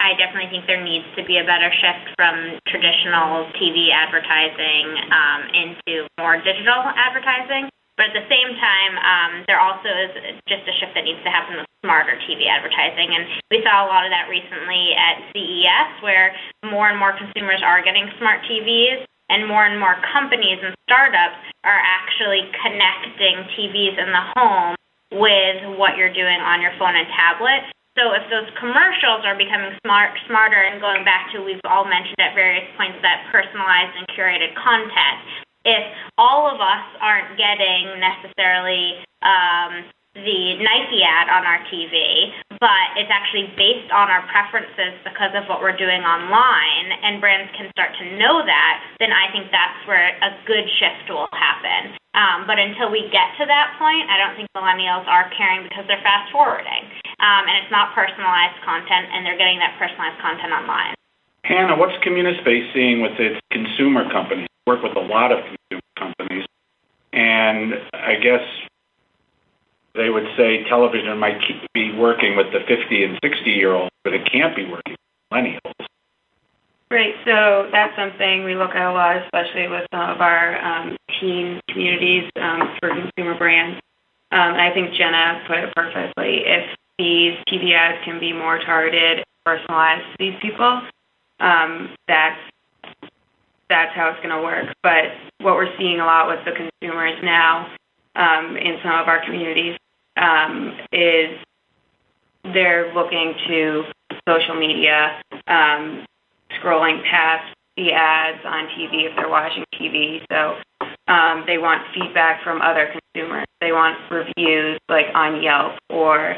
I 0.00 0.16
definitely 0.16 0.48
think 0.48 0.64
there 0.64 0.80
needs 0.80 1.04
to 1.14 1.22
be 1.28 1.36
a 1.36 1.44
better 1.44 1.68
shift 1.68 2.16
from 2.16 2.56
traditional 2.64 3.52
TV 3.60 3.92
advertising 3.92 4.88
um, 5.12 5.40
into 5.52 6.08
more 6.16 6.40
digital 6.40 6.88
advertising. 6.96 7.68
But 8.00 8.16
at 8.16 8.24
the 8.24 8.28
same 8.32 8.56
time, 8.56 8.92
um, 8.96 9.32
there 9.44 9.60
also 9.60 9.92
is 9.92 10.40
just 10.48 10.64
a 10.64 10.72
shift 10.80 10.96
that 10.96 11.04
needs 11.04 11.20
to 11.20 11.28
happen 11.28 11.60
with 11.60 11.68
smarter 11.84 12.16
TV 12.24 12.48
advertising. 12.48 13.12
And 13.12 13.28
we 13.52 13.60
saw 13.60 13.84
a 13.84 13.88
lot 13.92 14.08
of 14.08 14.10
that 14.10 14.32
recently 14.32 14.96
at 14.96 15.20
CES, 15.36 16.00
where 16.00 16.32
more 16.64 16.88
and 16.88 16.96
more 16.96 17.12
consumers 17.12 17.60
are 17.60 17.84
getting 17.84 18.08
smart 18.16 18.40
TVs, 18.48 19.04
and 19.28 19.44
more 19.44 19.68
and 19.68 19.76
more 19.78 20.00
companies 20.16 20.58
and 20.64 20.72
startups 20.88 21.44
are 21.62 21.80
actually 21.84 22.48
connecting 22.64 23.44
TVs 23.52 24.00
in 24.00 24.08
the 24.10 24.24
home 24.32 24.74
with 25.12 25.76
what 25.76 26.00
you're 26.00 26.12
doing 26.12 26.40
on 26.40 26.64
your 26.64 26.72
phone 26.80 26.96
and 26.96 27.06
tablet. 27.12 27.68
So 28.00 28.16
if 28.16 28.24
those 28.32 28.48
commercials 28.56 29.28
are 29.28 29.36
becoming 29.36 29.76
smart, 29.84 30.16
smarter, 30.24 30.56
and 30.56 30.80
going 30.80 31.04
back 31.04 31.28
to 31.36 31.44
we've 31.44 31.60
all 31.68 31.84
mentioned 31.84 32.16
at 32.16 32.32
various 32.32 32.64
points 32.80 32.96
that 33.04 33.28
personalized 33.28 33.92
and 33.92 34.08
curated 34.16 34.56
content, 34.56 35.20
if 35.68 35.84
all 36.16 36.48
of 36.48 36.64
us 36.64 36.86
aren't 37.04 37.36
getting 37.36 38.00
necessarily 38.00 39.04
um, 39.20 39.84
the 40.16 40.56
Nike 40.64 41.04
ad 41.04 41.28
on 41.28 41.44
our 41.44 41.60
TV, 41.68 42.32
but 42.56 42.96
it's 42.96 43.12
actually 43.12 43.52
based 43.60 43.92
on 43.92 44.08
our 44.08 44.24
preferences 44.32 44.96
because 45.04 45.36
of 45.36 45.44
what 45.52 45.60
we're 45.60 45.76
doing 45.76 46.00
online, 46.00 46.96
and 47.04 47.20
brands 47.20 47.52
can 47.52 47.68
start 47.76 47.92
to 48.00 48.16
know 48.16 48.40
that, 48.40 48.74
then 48.96 49.12
I 49.12 49.28
think 49.28 49.52
that's 49.52 49.76
where 49.84 50.16
a 50.24 50.40
good 50.48 50.64
shift 50.80 51.12
will 51.12 51.28
happen. 51.36 52.00
Um, 52.16 52.48
but 52.48 52.56
until 52.56 52.88
we 52.88 53.12
get 53.12 53.36
to 53.38 53.44
that 53.44 53.76
point, 53.76 54.08
I 54.08 54.16
don't 54.18 54.34
think 54.40 54.48
millennials 54.56 55.04
are 55.04 55.28
caring 55.36 55.68
because 55.68 55.84
they're 55.84 56.02
fast 56.02 56.32
forwarding. 56.32 56.88
Um, 57.20 57.44
and 57.44 57.60
it's 57.60 57.70
not 57.70 57.92
personalized 57.92 58.56
content, 58.64 59.12
and 59.12 59.24
they're 59.24 59.36
getting 59.36 59.60
that 59.60 59.76
personalized 59.76 60.18
content 60.24 60.56
online. 60.56 60.96
Hannah, 61.44 61.76
what's 61.76 61.96
Communispace 62.02 62.72
seeing 62.72 63.00
with 63.04 63.20
its 63.20 63.36
consumer 63.52 64.08
companies? 64.10 64.50
work 64.70 64.82
with 64.82 64.96
a 64.96 65.00
lot 65.00 65.32
of 65.32 65.38
consumer 65.42 65.82
companies, 65.98 66.46
and 67.12 67.74
I 67.92 68.14
guess 68.22 68.42
they 69.94 70.08
would 70.08 70.26
say 70.36 70.64
television 70.68 71.18
might 71.18 71.38
keep, 71.46 71.60
be 71.74 71.92
working 71.92 72.36
with 72.36 72.46
the 72.52 72.60
50 72.60 73.04
and 73.04 73.18
60 73.22 73.50
year 73.50 73.72
olds, 73.74 73.90
but 74.04 74.14
it 74.14 74.30
can't 74.30 74.54
be 74.54 74.64
working 74.64 74.94
with 74.94 75.32
millennials. 75.32 75.86
Right. 76.90 77.14
So 77.24 77.68
that's 77.70 77.94
something 77.96 78.44
we 78.44 78.54
look 78.54 78.74
at 78.74 78.90
a 78.90 78.92
lot, 78.92 79.16
especially 79.22 79.68
with 79.68 79.86
some 79.92 80.10
of 80.10 80.20
our 80.20 80.58
um, 80.58 80.96
teen 81.20 81.60
communities 81.68 82.30
um, 82.40 82.76
for 82.80 82.90
consumer 82.90 83.38
brands. 83.38 83.80
Um, 84.32 84.54
and 84.54 84.60
I 84.60 84.72
think 84.72 84.94
Jenna 84.94 85.42
put 85.46 85.58
it 85.58 85.74
perfectly. 85.74 86.42
If 86.46 86.66
these 87.00 87.32
TV 87.48 87.72
ads 87.72 88.04
can 88.04 88.20
be 88.20 88.30
more 88.32 88.58
targeted, 88.58 89.24
personalized 89.44 90.04
to 90.12 90.16
these 90.18 90.34
people, 90.42 90.82
um, 91.40 91.96
that's 92.06 92.38
that's 93.70 93.94
how 93.94 94.10
it's 94.10 94.18
going 94.18 94.36
to 94.36 94.42
work. 94.42 94.66
But 94.82 95.16
what 95.40 95.54
we're 95.54 95.72
seeing 95.78 96.00
a 96.00 96.04
lot 96.04 96.28
with 96.28 96.44
the 96.44 96.52
consumers 96.52 97.14
now 97.22 97.72
um, 98.16 98.56
in 98.56 98.76
some 98.82 98.92
of 99.00 99.08
our 99.08 99.24
communities 99.24 99.78
um, 100.16 100.76
is 100.92 101.38
they're 102.52 102.92
looking 102.92 103.32
to 103.48 103.84
social 104.28 104.58
media, 104.58 105.22
um, 105.46 106.04
scrolling 106.60 107.00
past 107.08 107.54
the 107.76 107.92
ads 107.92 108.44
on 108.44 108.66
TV 108.76 109.08
if 109.08 109.16
they're 109.16 109.28
watching 109.30 109.64
TV. 109.72 110.18
So 110.30 110.58
um, 111.06 111.44
they 111.46 111.56
want 111.56 111.82
feedback 111.94 112.42
from 112.42 112.60
other 112.60 112.92
consumers. 112.92 113.46
They 113.60 113.72
want 113.72 113.96
reviews 114.10 114.78
like 114.88 115.06
on 115.14 115.42
Yelp 115.42 115.78
or 115.88 116.36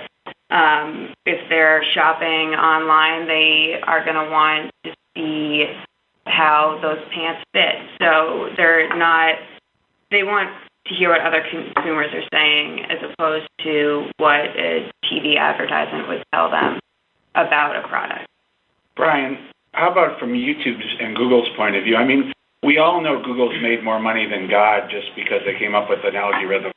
um, 0.52 1.14
if 1.24 1.48
they're 1.48 1.82
shopping 1.94 2.52
online, 2.52 3.26
they 3.26 3.80
are 3.82 4.04
going 4.04 4.16
to 4.16 4.30
want 4.30 4.70
to 4.84 4.92
see 5.16 5.64
how 6.26 6.78
those 6.82 6.98
pants 7.14 7.42
fit. 7.52 7.76
So 8.00 8.50
they're 8.56 8.94
not, 8.96 9.36
they 10.10 10.22
want 10.22 10.50
to 10.86 10.94
hear 10.94 11.10
what 11.10 11.22
other 11.22 11.42
consumers 11.50 12.10
are 12.12 12.28
saying 12.32 12.84
as 12.90 12.98
opposed 13.12 13.48
to 13.64 14.10
what 14.18 14.40
a 14.56 14.90
TV 15.04 15.38
advertisement 15.38 16.08
would 16.08 16.22
tell 16.34 16.50
them 16.50 16.78
about 17.34 17.76
a 17.76 17.88
product. 17.88 18.26
Brian, 18.94 19.38
how 19.72 19.90
about 19.90 20.20
from 20.20 20.34
YouTube's 20.34 21.00
and 21.00 21.16
Google's 21.16 21.48
point 21.56 21.76
of 21.76 21.84
view? 21.84 21.96
I 21.96 22.04
mean, 22.04 22.30
we 22.62 22.76
all 22.78 23.00
know 23.00 23.22
Google's 23.24 23.56
made 23.62 23.82
more 23.82 23.98
money 23.98 24.28
than 24.28 24.50
God 24.50 24.90
just 24.90 25.16
because 25.16 25.40
they 25.46 25.58
came 25.58 25.74
up 25.74 25.88
with 25.88 26.00
an 26.04 26.14
algorithm 26.14 26.72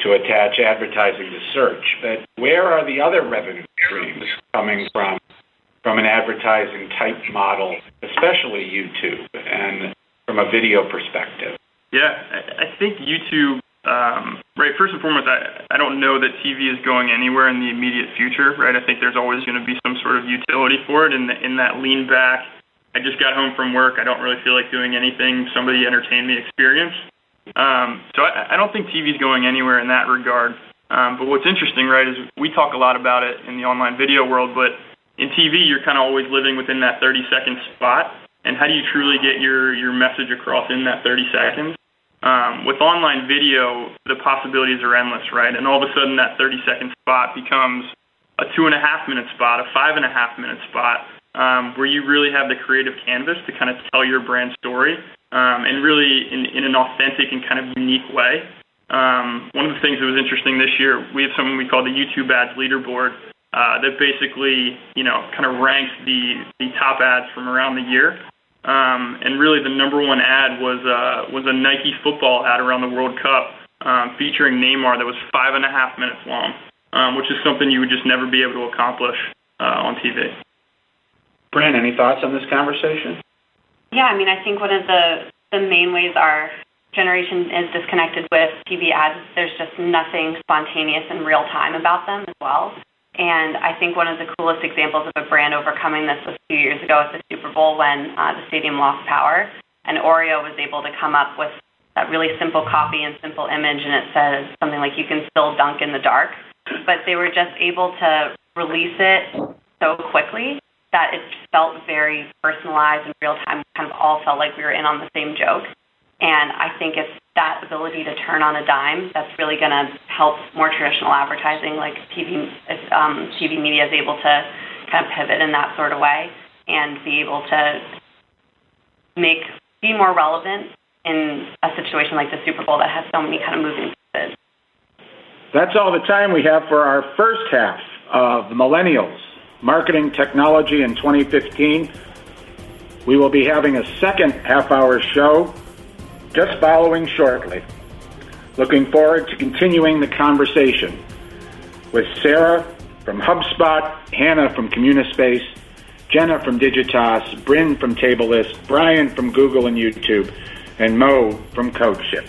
to 0.00 0.12
attach 0.12 0.58
advertising 0.58 1.30
to 1.30 1.40
search. 1.52 1.84
But 2.02 2.28
where 2.40 2.66
are 2.66 2.86
the 2.86 3.00
other 3.00 3.26
revenue 3.28 3.64
streams 3.86 4.24
coming 4.54 4.88
from 4.92 5.18
from 5.82 5.98
an 5.98 6.06
advertising 6.06 6.88
type 6.98 7.16
model, 7.32 7.76
especially 8.02 8.66
YouTube 8.66 9.26
and 9.34 9.94
from 10.26 10.38
a 10.38 10.50
video 10.50 10.88
perspective? 10.90 11.56
Yeah, 11.92 12.12
I 12.58 12.76
think 12.78 12.98
YouTube. 12.98 13.60
Um, 13.86 14.42
right, 14.58 14.76
first 14.76 14.92
and 14.92 15.00
foremost, 15.00 15.24
I, 15.24 15.64
I 15.72 15.78
don't 15.78 15.96
know 15.96 16.20
that 16.20 16.28
TV 16.44 16.68
is 16.68 16.76
going 16.84 17.08
anywhere 17.08 17.48
in 17.48 17.60
the 17.60 17.70
immediate 17.70 18.12
future. 18.18 18.52
Right, 18.58 18.76
I 18.76 18.84
think 18.84 19.00
there's 19.00 19.16
always 19.16 19.44
going 19.44 19.56
to 19.56 19.64
be 19.64 19.78
some 19.86 19.96
sort 20.02 20.20
of 20.20 20.28
utility 20.28 20.76
for 20.86 21.06
it. 21.06 21.14
In 21.14 21.26
the, 21.26 21.34
in 21.40 21.56
that 21.56 21.80
lean 21.80 22.06
back, 22.06 22.44
I 22.94 23.00
just 23.00 23.18
got 23.18 23.32
home 23.32 23.54
from 23.56 23.72
work. 23.72 23.96
I 23.96 24.04
don't 24.04 24.20
really 24.20 24.36
feel 24.44 24.52
like 24.52 24.70
doing 24.70 24.92
anything. 24.92 25.48
Somebody 25.54 25.86
entertain 25.86 26.26
me 26.26 26.36
experience. 26.36 26.92
Um, 27.56 28.04
so 28.14 28.22
I, 28.22 28.54
I 28.54 28.56
don't 28.56 28.72
think 28.72 28.88
TV 28.88 29.10
is 29.14 29.18
going 29.18 29.46
anywhere 29.46 29.78
in 29.78 29.88
that 29.88 30.08
regard. 30.08 30.52
Um, 30.90 31.18
but 31.20 31.28
what's 31.28 31.44
interesting, 31.44 31.86
right, 31.86 32.08
is 32.08 32.16
we 32.36 32.48
talk 32.52 32.72
a 32.72 32.80
lot 32.80 32.96
about 32.96 33.22
it 33.22 33.44
in 33.46 33.56
the 33.60 33.64
online 33.64 33.96
video 33.96 34.24
world, 34.24 34.56
but 34.56 34.72
in 35.20 35.28
TV, 35.36 35.66
you're 35.66 35.84
kind 35.84 35.98
of 35.98 36.02
always 36.02 36.26
living 36.30 36.56
within 36.56 36.80
that 36.80 37.00
30 37.00 37.26
second 37.28 37.58
spot. 37.76 38.14
And 38.44 38.56
how 38.56 38.66
do 38.66 38.72
you 38.72 38.82
truly 38.92 39.18
get 39.20 39.40
your, 39.42 39.74
your 39.74 39.92
message 39.92 40.30
across 40.32 40.70
in 40.70 40.84
that 40.84 41.04
30 41.04 41.28
seconds? 41.34 41.76
Um, 42.22 42.64
with 42.64 42.80
online 42.80 43.28
video, 43.28 43.94
the 44.06 44.16
possibilities 44.24 44.80
are 44.82 44.96
endless, 44.96 45.28
right? 45.30 45.54
And 45.54 45.68
all 45.68 45.82
of 45.82 45.88
a 45.88 45.92
sudden, 45.92 46.16
that 46.16 46.38
30 46.38 46.56
second 46.66 46.94
spot 47.02 47.34
becomes 47.34 47.84
a 48.38 48.44
two 48.56 48.66
and 48.66 48.74
a 48.74 48.80
half 48.80 49.06
minute 49.08 49.26
spot, 49.34 49.60
a 49.60 49.66
five 49.74 49.96
and 49.96 50.06
a 50.06 50.10
half 50.10 50.38
minute 50.38 50.58
spot, 50.70 51.06
um, 51.34 51.74
where 51.76 51.86
you 51.86 52.06
really 52.06 52.30
have 52.32 52.48
the 52.48 52.56
creative 52.56 52.94
canvas 53.04 53.36
to 53.46 53.52
kind 53.58 53.70
of 53.70 53.76
tell 53.92 54.04
your 54.04 54.22
brand 54.22 54.54
story 54.58 54.96
um, 55.32 55.64
and 55.64 55.82
really 55.82 56.28
in, 56.32 56.46
in 56.46 56.64
an 56.64 56.74
authentic 56.74 57.32
and 57.32 57.44
kind 57.46 57.60
of 57.60 57.76
unique 57.76 58.06
way. 58.12 58.42
Um, 58.88 59.50
one 59.52 59.68
of 59.68 59.76
the 59.76 59.80
things 59.84 60.00
that 60.00 60.08
was 60.08 60.16
interesting 60.16 60.56
this 60.56 60.72
year, 60.80 61.04
we 61.12 61.22
have 61.22 61.32
something 61.36 61.56
we 61.60 61.68
call 61.68 61.84
the 61.84 61.92
YouTube 61.92 62.32
Ads 62.32 62.56
Leaderboard 62.56 63.12
uh, 63.52 63.80
that 63.80 64.00
basically, 64.00 64.76
you 64.96 65.04
know, 65.04 65.28
kind 65.32 65.44
of 65.44 65.60
ranks 65.60 65.92
the 66.04 66.44
the 66.60 66.68
top 66.78 67.00
ads 67.00 67.26
from 67.34 67.48
around 67.48 67.76
the 67.76 67.84
year. 67.84 68.20
Um, 68.64 69.16
and 69.24 69.40
really, 69.40 69.62
the 69.62 69.72
number 69.72 70.04
one 70.04 70.20
ad 70.20 70.60
was 70.60 70.80
uh, 70.84 71.32
was 71.32 71.44
a 71.46 71.52
Nike 71.52 71.92
football 72.04 72.44
ad 72.44 72.60
around 72.60 72.80
the 72.80 72.92
World 72.92 73.16
Cup 73.20 73.52
um, 73.84 74.16
featuring 74.18 74.60
Neymar 74.60 74.98
that 74.98 75.06
was 75.08 75.16
five 75.32 75.54
and 75.54 75.64
a 75.64 75.72
half 75.72 75.98
minutes 75.98 76.20
long, 76.26 76.52
um, 76.92 77.16
which 77.16 77.30
is 77.30 77.36
something 77.44 77.70
you 77.70 77.80
would 77.80 77.88
just 77.88 78.04
never 78.04 78.28
be 78.28 78.42
able 78.42 78.68
to 78.68 78.72
accomplish 78.72 79.16
uh, 79.60 79.84
on 79.84 79.96
TV. 79.96 80.32
Brent, 81.52 81.76
any 81.76 81.96
thoughts 81.96 82.20
on 82.24 82.34
this 82.34 82.44
conversation? 82.50 83.22
Yeah, 83.92 84.04
I 84.04 84.16
mean, 84.16 84.28
I 84.28 84.42
think 84.44 84.60
one 84.60 84.72
of 84.72 84.86
the 84.86 85.32
the 85.50 85.60
main 85.60 85.92
ways 85.92 86.12
our 86.14 86.50
generation 86.92 87.48
is 87.48 87.72
disconnected 87.72 88.28
with 88.32 88.50
TV 88.68 88.92
ads, 88.92 89.16
there's 89.34 89.52
just 89.56 89.72
nothing 89.78 90.36
spontaneous 90.40 91.04
and 91.08 91.24
real 91.24 91.44
time 91.52 91.74
about 91.74 92.04
them 92.04 92.24
as 92.28 92.34
well. 92.40 92.72
And 93.16 93.56
I 93.56 93.78
think 93.80 93.96
one 93.96 94.06
of 94.06 94.18
the 94.18 94.28
coolest 94.36 94.64
examples 94.64 95.08
of 95.08 95.12
a 95.16 95.26
brand 95.28 95.54
overcoming 95.54 96.06
this 96.06 96.20
was 96.24 96.36
a 96.36 96.44
few 96.48 96.58
years 96.58 96.82
ago 96.84 97.02
at 97.02 97.12
the 97.12 97.20
Super 97.32 97.52
Bowl 97.52 97.76
when 97.76 98.14
uh, 98.16 98.36
the 98.36 98.44
stadium 98.48 98.78
lost 98.78 99.06
power, 99.08 99.50
and 99.84 99.98
Oreo 99.98 100.42
was 100.44 100.54
able 100.58 100.82
to 100.82 100.92
come 101.00 101.14
up 101.14 101.38
with 101.38 101.50
that 101.96 102.10
really 102.10 102.28
simple 102.38 102.62
copy 102.70 103.02
and 103.02 103.16
simple 103.20 103.46
image, 103.50 103.82
and 103.82 103.94
it 103.94 104.06
says 104.14 104.40
something 104.60 104.78
like 104.78 104.94
"You 104.96 105.04
can 105.08 105.26
still 105.32 105.56
dunk 105.56 105.82
in 105.82 105.92
the 105.92 105.98
dark," 105.98 106.30
but 106.86 107.02
they 107.06 107.16
were 107.16 107.28
just 107.28 107.50
able 107.58 107.96
to 107.98 108.36
release 108.54 108.94
it 109.00 109.34
so 109.82 109.96
quickly 110.10 110.60
that 110.92 111.12
it 111.12 111.20
felt 111.52 111.76
very 111.86 112.26
personalized 112.42 113.06
and 113.06 113.14
real 113.20 113.36
time. 113.44 113.62
Kind 113.76 113.90
of 113.90 113.96
all 113.96 114.22
felt 114.24 114.38
like 114.38 114.56
we 114.56 114.62
were 114.62 114.72
in 114.72 114.84
on 114.84 115.00
the 115.00 115.08
same 115.14 115.36
joke. 115.36 115.64
And 116.20 116.50
I 116.50 116.74
think 116.78 116.96
it's 116.96 117.12
that 117.36 117.62
ability 117.62 118.02
to 118.02 118.14
turn 118.26 118.42
on 118.42 118.56
a 118.56 118.66
dime 118.66 119.10
that's 119.14 119.30
really 119.38 119.54
going 119.54 119.70
to 119.70 119.86
help 120.10 120.34
more 120.56 120.70
traditional 120.74 121.14
advertising, 121.14 121.78
like 121.78 121.94
TV, 122.10 122.50
if, 122.66 122.82
um, 122.90 123.30
TV 123.38 123.54
media 123.54 123.86
is 123.86 123.94
able 123.94 124.18
to 124.18 124.32
kind 124.90 125.06
of 125.06 125.12
pivot 125.14 125.40
in 125.40 125.52
that 125.52 125.76
sort 125.76 125.92
of 125.92 126.00
way 126.00 126.26
and 126.66 126.98
be 127.04 127.20
able 127.22 127.46
to 127.46 127.60
make 129.16 129.46
be 129.80 129.94
more 129.94 130.14
relevant 130.14 130.74
in 131.04 131.46
a 131.62 131.68
situation 131.78 132.16
like 132.16 132.30
the 132.30 132.42
Super 132.44 132.64
Bowl 132.66 132.78
that 132.78 132.90
has 132.90 133.04
so 133.14 133.22
many 133.22 133.38
kind 133.38 133.60
of 133.60 133.62
moving 133.62 133.94
pieces. 133.94 134.34
That's 135.54 135.78
all 135.78 135.92
the 135.92 136.04
time 136.06 136.32
we 136.32 136.42
have 136.42 136.62
for 136.68 136.82
our 136.82 137.04
first 137.16 137.46
half 137.50 137.78
of 138.12 138.50
Millennials 138.50 139.16
Marketing 139.60 140.12
Technology 140.12 140.82
in 140.82 140.94
2015. 140.94 141.90
We 143.06 143.16
will 143.16 143.30
be 143.30 143.44
having 143.44 143.76
a 143.76 143.98
second 143.98 144.32
half 144.32 144.70
hour 144.70 145.00
show 145.00 145.52
just 146.32 146.60
following 146.60 147.06
shortly. 147.06 147.62
Looking 148.56 148.90
forward 148.90 149.28
to 149.28 149.36
continuing 149.36 150.00
the 150.00 150.06
conversation 150.06 151.02
with 151.92 152.06
Sarah 152.22 152.62
from 153.04 153.20
HubSpot, 153.20 153.96
Hannah 154.12 154.54
from 154.54 154.68
Communispace, 154.70 155.42
Jenna 156.08 156.42
from 156.44 156.58
Digitas, 156.58 157.44
Brent 157.44 157.80
from 157.80 157.94
Tablelist, 157.94 158.66
Brian 158.66 159.08
from 159.08 159.32
Google 159.32 159.66
and 159.66 159.76
YouTube, 159.76 160.32
and 160.78 160.98
Mo 160.98 161.32
from 161.54 161.72
Codeship. 161.72 162.28